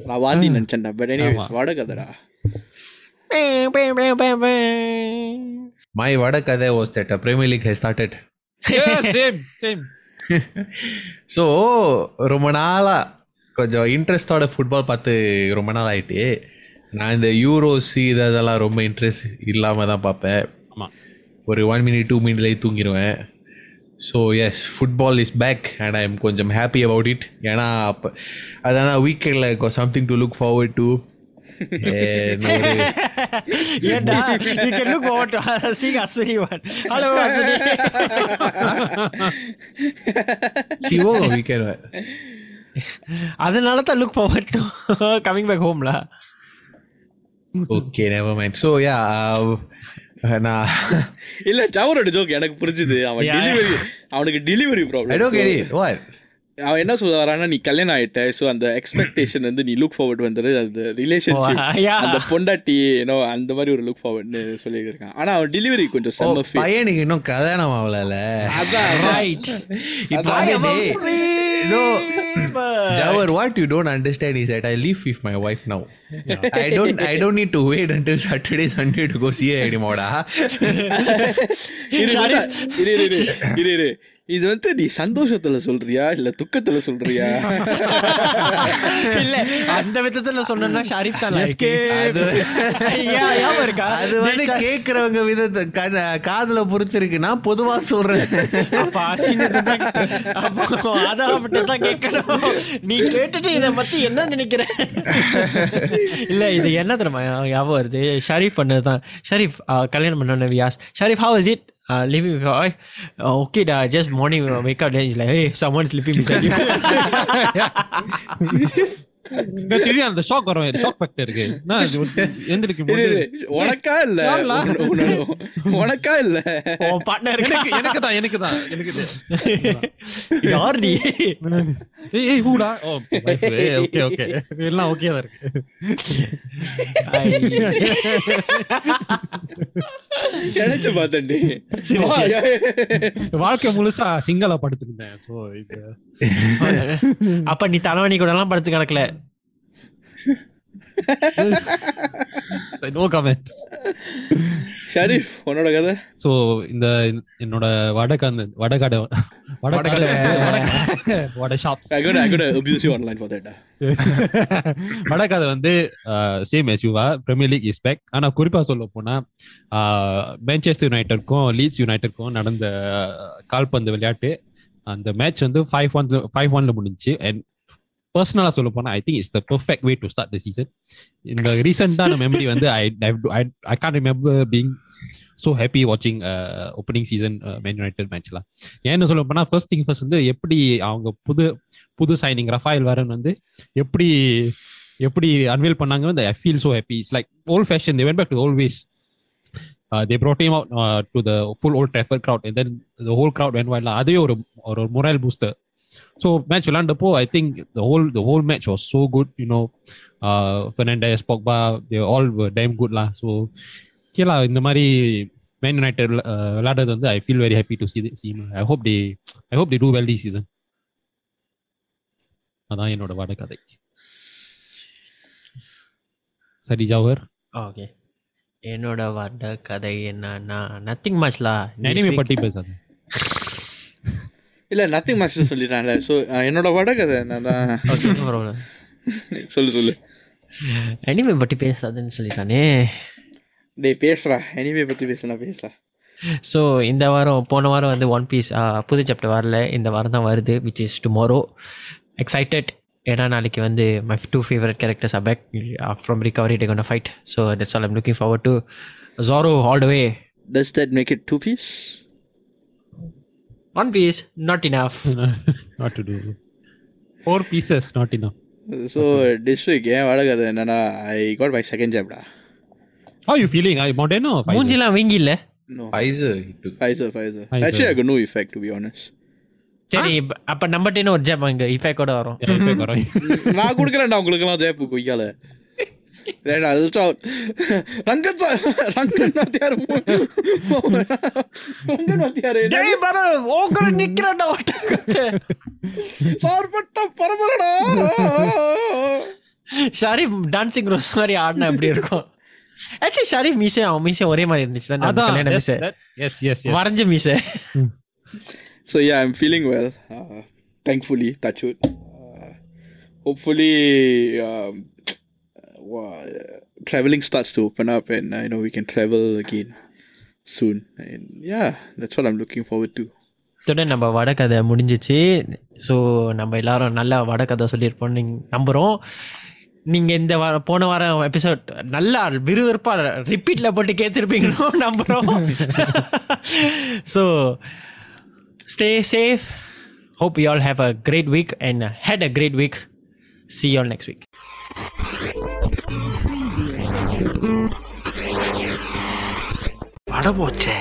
நான் 0.06 0.20
வாந்தி 0.20 0.50
நினச்சேன்டா 0.50 0.92
பட் 0.92 1.12
எனிவேஸ். 1.12 1.50
வடகதடா. 1.50 2.14
My 5.92 6.18
Vadakade 6.18 6.70
was 6.70 6.86
that 6.94 7.12
a 7.12 7.20
Premier 7.20 7.48
League 7.48 7.62
has 7.62 7.76
started. 7.82 8.12
Same 8.64 9.40
same 9.58 9.82
so 11.36 11.44
ரொம்ப 12.28 12.52
நாளாக 12.52 13.02
கொஞ்சம் 13.56 13.88
இன்ட்ரெஸ்டோட 13.88 14.44
ஃபுட்பால் 14.52 14.86
பார்த்து 14.86 15.14
ரொம்ப 15.54 15.72
நாள் 15.72 15.90
ஆயிட்டு 15.92 16.22
நான் 16.94 17.14
இந்த 17.14 17.30
யூரோஸ் 17.44 17.92
இது 18.04 18.24
அதெல்லாம் 18.24 18.58
ரொம்ப 18.58 18.82
இன்ட்ரெஸ்ட் 18.82 19.26
இல்லாமல் 19.46 19.88
தான் 19.88 20.02
பார்ப்பேன். 20.02 20.44
ஆமா. 20.74 20.88
ஒரு 21.48 21.62
ஒன் 21.68 21.84
மினிட் 21.84 22.10
டூ 22.10 22.20
மினிட்லேயே 22.20 22.58
தூங்கிடுவேன் 22.64 23.16
so 24.00 24.20
yes 24.40 24.62
football 24.76 25.20
is 25.20 25.34
back 25.38 25.68
and 25.80 25.96
I 25.96 26.04
am 26.04 26.18
கொஞ்சம் 26.18 26.52
ஹாப்பி 26.52 26.82
அபவுட் 26.84 27.08
இட் 27.08 27.26
ஏன்னா 27.44 27.68
அப்போ 27.88 28.10
அதான் 28.64 29.04
வீக்கெண்டில் 29.04 29.48
something 29.78 30.06
to 30.06 30.18
look 30.18 30.38
forward 30.40 30.76
to 30.76 30.88
ஏண்டா 33.92 34.18
you 34.58 34.70
can 34.72 34.92
look 34.92 35.10
over 35.12 35.36
Ashwini 35.70 36.36
hello 36.92 37.10
Ashwini 37.24 37.56
சிவோ 40.90 41.14
வீக்கர் 41.28 41.68
அதனால 43.40 43.82
தான் 43.82 44.00
லுக் 44.02 44.16
ஃபார்வர்ட் 44.18 44.56
கமிங் 45.28 45.50
பேக் 45.52 45.66
ஹோம்ல 45.68 45.92
okay 47.74 48.06
never 48.14 48.38
mind 48.38 48.60
so 48.64 48.72
ya 48.84 48.98
நான் 50.42 50.68
இல்ல 51.44 51.62
ஜவரோட 51.76 52.10
ஜோக் 52.16 52.36
எனக்கு 52.38 52.56
புரிஞ்சுது 52.62 52.98
அவன் 53.10 53.30
டெலிவரி 53.36 53.76
அவனுக்கு 54.10 54.40
delivery 54.50 54.84
problem 54.92 55.14
I 55.16 55.18
don't 55.22 55.38
get 55.40 55.54
it 55.56 55.74
what 55.80 56.02
அவன் 56.58 56.80
என்ன 56.80 56.96
சொல்ல 56.96 57.16
வரான்னா 57.24 57.48
நீ 57.48 57.58
கல்யாணம் 57.58 57.96
ஆயிட்ட 57.96 58.32
ஸோ 58.40 58.48
அந்த 58.48 58.82
எக்ஸ்பெக்டேஷன் 58.82 59.42
வந்து 59.42 59.64
நீ 59.64 59.74
லுக் 59.74 59.96
ஃபார்வர்ட் 59.98 60.24
வந்துரு 60.26 60.52
அந்த 60.60 60.82
ரிலேஷன்ஷிப். 60.82 61.86
அந்த 61.96 62.20
பொண்டாட்டி 62.30 62.76
ஏன்னோ 63.02 63.16
அந்த 63.30 63.54
மாதிரி 63.54 63.72
ஒரு 63.76 63.84
லுக் 63.84 64.02
ஃபார்வர்ட்னு 64.04 64.58
சொல்லியிருக்கான். 64.64 65.14
ஆனா 65.14 65.34
அவன் 65.34 65.50
டெலிவரி 65.50 65.86
கொஞ்சம் 65.90 66.16
செம்ம 66.20 66.44
பையனுக்கு 66.54 67.04
இன்னும் 67.06 67.22
கல்யாணம் 67.22 67.76
ஆகல 67.80 68.20
அதான் 70.20 70.68
no 71.74 71.84
Jawar, 72.98 73.28
what 73.36 73.58
you 73.58 73.66
don't 73.66 73.88
understand 73.88 74.38
is 74.38 74.48
that 74.50 74.66
I 74.66 74.76
live 74.76 75.00
with 75.06 75.24
my 75.24 75.36
wife 75.36 75.62
now. 75.66 75.80
I 76.52 76.70
don't 76.70 77.02
I 77.02 77.18
don't 77.18 77.38
need 77.42 77.52
to 77.52 77.62
wait 77.64 77.90
until 77.90 78.18
Saturday, 78.18 78.68
Sunday 78.68 79.08
to 79.08 79.20
go 79.20 79.32
see 79.32 79.50
her 79.54 79.62
anymore. 79.70 79.98
இது 84.30 84.46
வந்து 84.50 84.70
நீ 84.80 84.84
சந்தோஷத்துல 84.98 85.58
சொல்றியா 85.66 86.04
இல்ல 86.18 86.30
துக்கத்துல 86.42 86.78
சொல்றியா? 86.86 87.26
இல்ல 89.24 89.38
அந்த 89.78 89.98
விதத்துல 90.06 90.44
சொன்னா 90.50 90.82
ஷாரிஃப் 90.92 91.20
தான் 91.24 91.40
இருக்கா? 93.66 93.88
அது 94.04 94.16
வந்து 94.28 94.46
கேக்குறவங்க 94.66 95.24
விதத்தை 95.30 95.64
காதுல 96.30 96.64
பொறுத்திருக்கு 96.72 97.20
நான் 97.26 97.44
பொதுவா 97.50 97.76
சொல்றேன். 97.92 98.24
தான் 101.72 101.84
கேட்கணும். 101.88 102.48
நீ 102.92 103.02
கேட்டுட்டு 103.18 103.52
இத 103.58 103.74
பத்தி 103.82 104.00
என்ன 104.12 104.28
நினைக்கிற? 104.36 104.66
இல்ல 106.30 106.50
இது 106.60 106.72
என்ன 106.84 107.00
தெரியுமா 107.04 107.26
ஞாபகம் 107.52 107.78
வருது? 107.80 108.06
ஷரீஃப் 108.30 108.60
பண்ணதுதான். 108.62 109.04
ஷரீஃப் 109.32 109.60
uh, 109.74 109.86
கல்யாணம் 109.98 110.24
பண்ண 110.24 110.52
Vyas 110.56 110.80
Sharif 111.02 111.26
how 111.28 111.38
is 111.44 111.52
it 111.56 111.68
Ah, 111.92 112.02
uh, 112.02 112.06
living 112.08 112.40
with 112.40 112.44
your 112.48 112.56
wife 112.56 112.80
uh, 113.20 113.28
oh, 113.28 113.44
okay 113.44 113.68
dah 113.68 113.84
just 113.92 114.08
morning 114.08 114.48
wake 114.64 114.80
up 114.80 114.96
then 114.96 115.04
it's 115.04 115.20
like 115.20 115.28
hey 115.28 115.52
someone 115.52 115.84
sleeping 115.84 116.16
beside 116.16 116.40
you. 116.40 116.52
அந்த 120.08 120.22
ஷாக் 120.28 120.48
வரும். 120.50 120.66
ஷாக் 120.84 120.98
ஃபேக்டர் 121.00 121.24
இருக்கு. 121.26 121.46
எந்திரிக்க 122.54 122.82
உனக்கா 123.58 123.96
இல்ல? 124.08 124.22
உனக்கா 125.80 126.14
இல்ல? 126.24 126.38
உன் 126.88 127.06
பார்ட்னர் 127.10 127.44
எனக்கு 127.74 128.02
தான் 128.02 128.18
எனக்கு 128.20 128.40
தான் 128.40 128.58
எனக்கு 128.70 128.92
யார் 130.52 130.80
நீ 130.80 130.92
ஏய் 132.14 132.26
ஏய் 132.26 132.44
ஹூடா 132.48 132.70
ஓ 132.84 132.94
ஓகே 133.84 134.02
ஓகே 134.08 134.26
எல்லாம் 134.68 134.90
ஓகே 134.94 135.10
தான் 135.10 135.24
இருக்கு. 135.24 135.40
நினைச்சு 140.58 140.90
வாழ்க்கை 143.38 143.70
முழுசா 143.76 144.08
சிங்களா 144.26 144.58
இது. 145.56 145.80
அப்ப 147.46 147.68
நீ 147.68 147.78
தலைவணி 147.84 148.18
கூட 148.18 148.32
எல்லாம் 148.34 148.52
படுத்து 148.52 148.72
கிடக்கல 148.72 149.02
நோ 152.96 153.04
கமெண்ட்ஸ் 153.14 153.54
ஷரீஃப் 154.94 155.30
உன்னோட 155.50 155.70
கதை? 155.76 155.94
சோ 156.24 156.30
இந்த 156.74 156.88
என்னோட 157.44 157.66
வடக்காந்த 157.98 158.44
வடகாட 158.64 158.96
வடகாட 159.64 160.02
வட 161.42 161.54
shops 161.64 161.92
I 161.94 162.02
gotta, 162.06 162.22
I 162.24 162.30
gotta 162.34 162.48
abuse 162.62 162.84
you 162.88 162.92
online 162.98 163.20
for 163.22 163.30
that. 163.34 163.48
வடகாத 165.12 165.44
வந்து 165.54 165.72
சேம் 166.52 166.70
எஸ் 166.74 166.86
யூவா 166.88 167.06
பிரீமியர் 167.26 167.52
லீக் 167.54 167.68
இஸ் 167.72 167.82
பேக் 167.82 168.02
ஆனா 168.12 168.28
குறிப்பா 168.40 168.62
சொல்ல 168.70 168.86
போனா 168.98 169.16
மேன்செஸ்டர் 170.50 170.90
யுனைடெட்க்கும் 170.90 171.48
லீட்ஸ் 171.60 171.82
யுனைடெட்க்கும் 171.84 172.32
நடந்த 172.32 172.66
கால்பந்து 173.48 173.94
விளையாட்டு 173.96 174.32
அந்த 174.88 175.10
மேட்ச் 175.22 175.44
வந்து 175.46 175.60
ஃபைவ் 175.72 175.94
ஒன் 176.00 176.10
ஃபைவ் 176.34 176.54
ஒன்ல 176.58 176.72
முடிஞ்சுச்சு. 176.78 177.14
அண்ட் 177.28 177.42
பர்சனலா 178.16 178.52
சொல்ல 178.58 178.70
போனா 178.70 178.92
I 178.92 179.02
think 179.06 179.20
it's 179.20 179.34
the 179.38 179.42
perfect 179.52 179.86
way 179.88 179.94
to 179.96 180.08
start 180.08 180.32
the 180.36 180.38
season 180.38 180.70
இந்த 181.26 181.54
ரீசெண்டான 181.68 182.18
மெமரி 182.24 182.46
வந்து 182.46 182.68
I 182.72 182.84
I 183.66 183.76
can 183.76 183.96
remember 184.00 184.40
being 184.54 184.72
so 185.44 185.52
happy 185.62 185.82
வாட்சிங் 185.92 186.20
ஓப்பனிங் 186.82 187.08
சீசன் 187.12 187.36
மேன் 187.62 187.80
யுனைடெட் 187.82 188.12
மேட்ச்லாம் 188.14 188.46
ஏன்னு 188.84 189.10
சொல்ல 189.12 189.24
போனால் 189.24 189.50
ஃபர்ஸ்ட் 189.52 189.72
திங் 189.74 189.86
ஃபர்ஸ்ட் 189.88 190.06
வந்து 190.08 190.20
எப்படி 190.26 190.60
அவங்க 190.82 191.12
புது 191.24 191.46
புது 192.00 192.16
சைனிங் 192.24 192.52
ரஃபாயில் 192.58 192.84
வரன் 192.84 193.14
வந்து 193.16 193.34
எப்படி 193.74 194.10
எப்படி 195.00 195.30
அன்வீல் 195.48 195.80
பண்ணாங்க 195.82 196.06
வந்து 196.12 196.26
I 196.26 196.36
feel 196.42 196.62
so 196.66 196.72
happy 196.78 196.98
it's 196.98 197.16
like 197.18 197.30
old 197.48 197.70
fashion 197.72 197.98
they 198.00 198.06
went 198.10 198.20
back 198.22 198.34
to 198.36 198.42
always 198.46 198.80
they 200.10 200.16
brought 200.22 200.40
him 200.44 200.54
out 200.58 200.68
uh, 200.82 201.00
to 201.14 201.20
the 201.28 201.36
full 201.62 201.74
old 201.80 201.90
Trafford 201.96 202.22
whole 202.28 202.44
and 202.48 202.56
then 202.60 202.70
the 203.08 203.94
அதே 204.00 204.16
ஒரு 204.18 204.36
ஒரு 204.62 204.84
moral 204.96 205.20
booster 205.24 205.54
so 206.22 206.30
match 206.50 206.70
விளாண்டப்போ 206.70 207.10
I 207.22 207.26
think 207.34 207.54
the 207.78 207.86
whole 207.90 208.06
the 208.18 208.24
whole 208.30 208.46
match 208.52 208.68
was 208.72 208.86
so 208.94 209.02
good 209.16 209.32
you know 209.44 209.62
Fernandes 210.76 211.26
Pogba 211.30 211.58
they 211.92 212.02
all 212.14 212.28
time 212.60 212.74
good 212.82 212.98
law 213.00 213.06
so 213.22 213.28
கேலா 214.16 214.36
இந்த 214.50 214.62
மாதிரி 214.68 214.86
Man 215.62 215.78
United 215.80 216.14
விளையாடுறது 216.58 216.92
வந்து 216.96 217.10
I 217.12 217.20
feel 217.26 217.44
very 217.44 217.58
happy 217.60 217.78
to 217.82 217.88
C 217.94 218.02
C 218.22 218.30
I 218.62 218.66
hope 218.72 218.84
they 218.88 218.96
I 219.52 219.58
hope 219.60 219.72
they 219.74 219.80
do 219.84 219.90
well 219.98 220.10
the 220.12 220.18
season 220.24 220.48
அதான் 222.70 222.94
என்னோட 222.94 223.14
வட 223.20 223.34
கதை 223.42 223.58
சரி 226.68 226.86
ஜவஹர். 226.92 227.22
ஓகே 227.62 227.86
என்னோட 228.64 229.02
வட 229.16 229.48
கதை 229.70 229.96
என்னன்னா 230.12 230.60
நத்திங் 230.88 231.20
மச்லா 231.24 231.54
எனிமே 231.90 232.12
பற்றி 232.20 232.36
பேசாத. 232.44 232.68
இல்லை 234.74 234.86
நத்திங் 234.96 235.20
மாஸ்டர் 235.22 235.50
சொல்லிட்டான்ல. 235.52 235.96
ஸோ 236.08 236.14
என்னோட 236.50 236.72
வடகதை 236.78 237.18
நான் 237.32 237.48
தான் 237.50 237.72
சொல்லு 239.56 239.72
சொல்லு. 239.78 239.94
எனிமே 241.12 241.34
பற்றி 241.44 241.58
பேசாதுன்னு 241.66 242.16
சொல்லிட்டானே. 242.18 242.62
டேய் 243.78 244.02
பேசுறா 244.06 244.38
எனிவே 244.62 244.86
பற்றி 244.92 245.06
பேசுனா 245.12 245.36
பேசுறா 245.46 245.70
ஸோ 246.52 246.60
இந்த 246.92 247.06
வாரம் 247.14 247.48
போன 247.52 247.70
வாரம் 247.74 247.92
வந்து 247.94 248.08
ஒன் 248.16 248.28
பீஸ் 248.32 248.50
புது 248.90 249.02
சாப்டர் 249.10 249.34
வரல. 249.36 249.58
இந்த 249.78 249.90
வாரம் 249.96 250.16
தான் 250.16 250.28
வருது 250.30 250.56
விச் 250.66 250.82
இஸ் 250.86 251.02
டுமாரோ 251.06 251.40
எக்ஸைட்டட் 252.24 252.70
ஏன்னா 253.06 253.26
நாளைக்கு 253.34 253.60
வந்து 253.66 253.86
my 254.10 254.16
two 254.34 254.40
favourite 254.48 254.80
characters 254.82 255.16
are 255.18 255.26
back 255.28 255.42
from 256.04 256.22
recovery 256.28 256.56
they 256.62 256.68
gonna 256.72 256.86
fight 256.90 257.10
so 257.32 257.42
that's 257.62 257.76
all 257.78 257.86
I'm 257.88 257.98
looking 257.98 258.18
forward 258.20 258.46
to 258.50 258.54
Zoro 259.30 259.52
all 259.70 259.84
the 259.86 259.90
way 259.94 260.00
does 260.58 260.74
that 260.78 260.94
make 260.98 261.12
it 261.16 261.26
two 261.32 261.38
piece 261.46 261.68
one 263.75 263.91
piece 263.97 264.19
not 264.49 264.67
enough 264.71 264.99
not 265.81 265.97
to 265.99 266.05
two 266.09 266.17
four 267.21 267.45
pieces 267.51 267.89
not 267.99 268.15
enough 268.19 268.37
so 268.95 269.03
dish 269.47 269.67
week 269.71 269.87
ஏன் 269.97 270.07
வடகதை 270.09 270.47
என்னன்னா 270.53 270.79
I 271.13 271.21
got 271.37 271.57
my 271.57 271.65
second 271.73 271.97
ஜாப்டா 271.99 272.21
How 273.29 273.35
you 273.35 273.49
feeling? 273.49 273.79
I 273.79 273.93
Modeno 273.93 274.31
or 274.31 274.43
Pfizer? 274.43 274.55
மூஞ்சிலாம் 274.57 274.95
வீங்கி 274.95 275.17
இல்லை 275.21 275.35
no 275.71 275.87
Pfizer 275.89 276.31
he 276.37 276.53
took. 276.63 276.75
Pfizer, 276.79 277.09
Pfizer. 277.11 277.43
Pfizer. 277.43 277.65
Actually, 277.67 277.89
I 277.89 277.97
got 277.99 278.07
no 278.07 278.17
effect 278.19 278.51
to 278.55 278.61
be 278.63 278.71
honest. 278.77 279.03
சரி 279.91 280.13
இப்ப- 280.21 280.39
அப்ப 280.53 280.69
நம்மகிட்ட 280.69 281.13
ஒரு 281.13 281.23
ஜாப் 281.23 281.45
அங்கே 281.49 281.67
இஃபெக்டோட 281.75 282.13
வரும் 282.19 282.39
Yeah, 282.43 282.55
if 282.57 282.69
I 282.69 282.77
got 282.81 282.91
right. 282.93 283.11
நான் 283.59 283.77
கொடுக்குறேன்டா 283.79 284.19
உங்களுக்கெல்லாம் 284.23 284.61
ஜெயப்பு 284.63 284.87
கொய்யால 284.95 285.25
வேணா 286.47 286.71
அது 286.73 286.89
ரங்கன் 288.09 288.41
சார் 288.43 288.59
ரங்கன் 288.97 289.35
வாத்தியார் 289.39 289.77
ரங்கன் 291.93 292.23
வாத்தியார் 292.23 292.61
டேய் 292.75 292.99
பாரு 293.05 293.23
ஓக்கற 293.59 293.85
நிக்கிறடா 294.01 294.49
சார்பட்ட 296.45 297.07
பரபரடா 297.21 297.71
ஷரீப் 300.01 300.37
டான்சிங் 300.57 300.91
ரோஸ் 300.95 301.13
மாதிரி 301.19 301.37
ஆடினா 301.45 301.71
எப்படி 301.73 301.91
இருக்கும் 301.95 302.27
ஆக்சுவலி 303.05 303.31
ஷரீப் 303.33 303.59
மீசை 303.63 303.83
அவன் 303.83 304.05
மீசை 304.09 304.27
ஒரே 304.35 304.45
மாதிரி 304.51 304.65
இருந்துச்சு 304.67 304.91
தான் 304.93 305.07
அதான், 305.09 305.31
கல்யாண 305.31 305.51
yes, 305.51 305.57
மீசை 305.61 305.77
that- 305.79 305.99
yes, 306.25 306.35
yes, 306.49 306.59
yes. 306.67 306.75
வரைஞ்ச 306.79 307.07
மீசை 307.15 307.37
So 308.89 308.99
yeah, 308.99 309.19
I'm 309.23 309.33
feeling 309.35 309.65
well. 309.69 309.89
Uh, 310.11 310.43
thankfully, 310.87 311.31
touch 311.43 311.59
wood. 311.65 311.79
Uh, 315.93 315.93
hopefully, 315.93 315.93
um, 315.93 315.93
wa- 315.93 316.61
traveling 316.85 317.21
starts 317.21 317.53
to 317.53 317.65
open 317.65 317.89
up, 317.89 318.11
and 318.11 318.35
I 318.35 318.49
know 318.49 318.61
we 318.61 318.71
can 318.71 318.85
travel 318.85 319.39
again 319.39 319.75
soon. 320.45 320.87
And 320.99 321.29
yeah, 321.43 321.75
that's 321.97 322.17
what 322.17 322.27
I'm 322.27 322.39
looking 322.39 322.65
forward 322.65 322.95
to. 322.97 323.07
இதோட 323.67 323.85
நம்ம 323.85 324.11
வடகதை 324.11 324.59
முடிஞ்சிச்சு 324.61 325.47
so 325.89 325.95
நம்ம 326.35 326.57
எல்லாரும் 326.57 326.93
நல்ல 326.93 327.25
வடகதை 327.25 327.67
சொல்லியிருப்போம் 327.67 328.13
நீங்கள் 328.13 328.41
நம்புகிறோம் 328.53 328.95
நீங்கள் 329.87 330.17
இந்த 330.17 330.37
வாரம் 330.39 330.63
போன 330.63 330.87
வாரம் 330.87 331.23
எபிசோட் 331.27 331.63
நல்லா 331.83 332.29
விறுவிறுப்பாக 332.29 333.03
ரிப்பீட்டில் 333.29 333.75
போட்டு 333.77 333.95
கேத்திருப்பீங்களோ 333.95 334.69
நம்புகிறோம் 334.87 335.29
so 337.05 337.23
stay 338.67 339.01
safe 339.03 339.47
hope 340.19 340.39
you 340.43 340.49
all 340.51 340.65
have 340.69 340.81
a 340.81 340.93
great 340.93 341.31
week 341.37 341.55
and 341.61 341.85
had 342.09 342.23
a 342.23 342.33
great 342.39 342.55
week 342.55 342.79
see 343.51 343.77
all 343.79 343.91
next 343.95 344.11
week 344.13 344.25
வட 350.12 350.30
போச்சே 350.32 350.76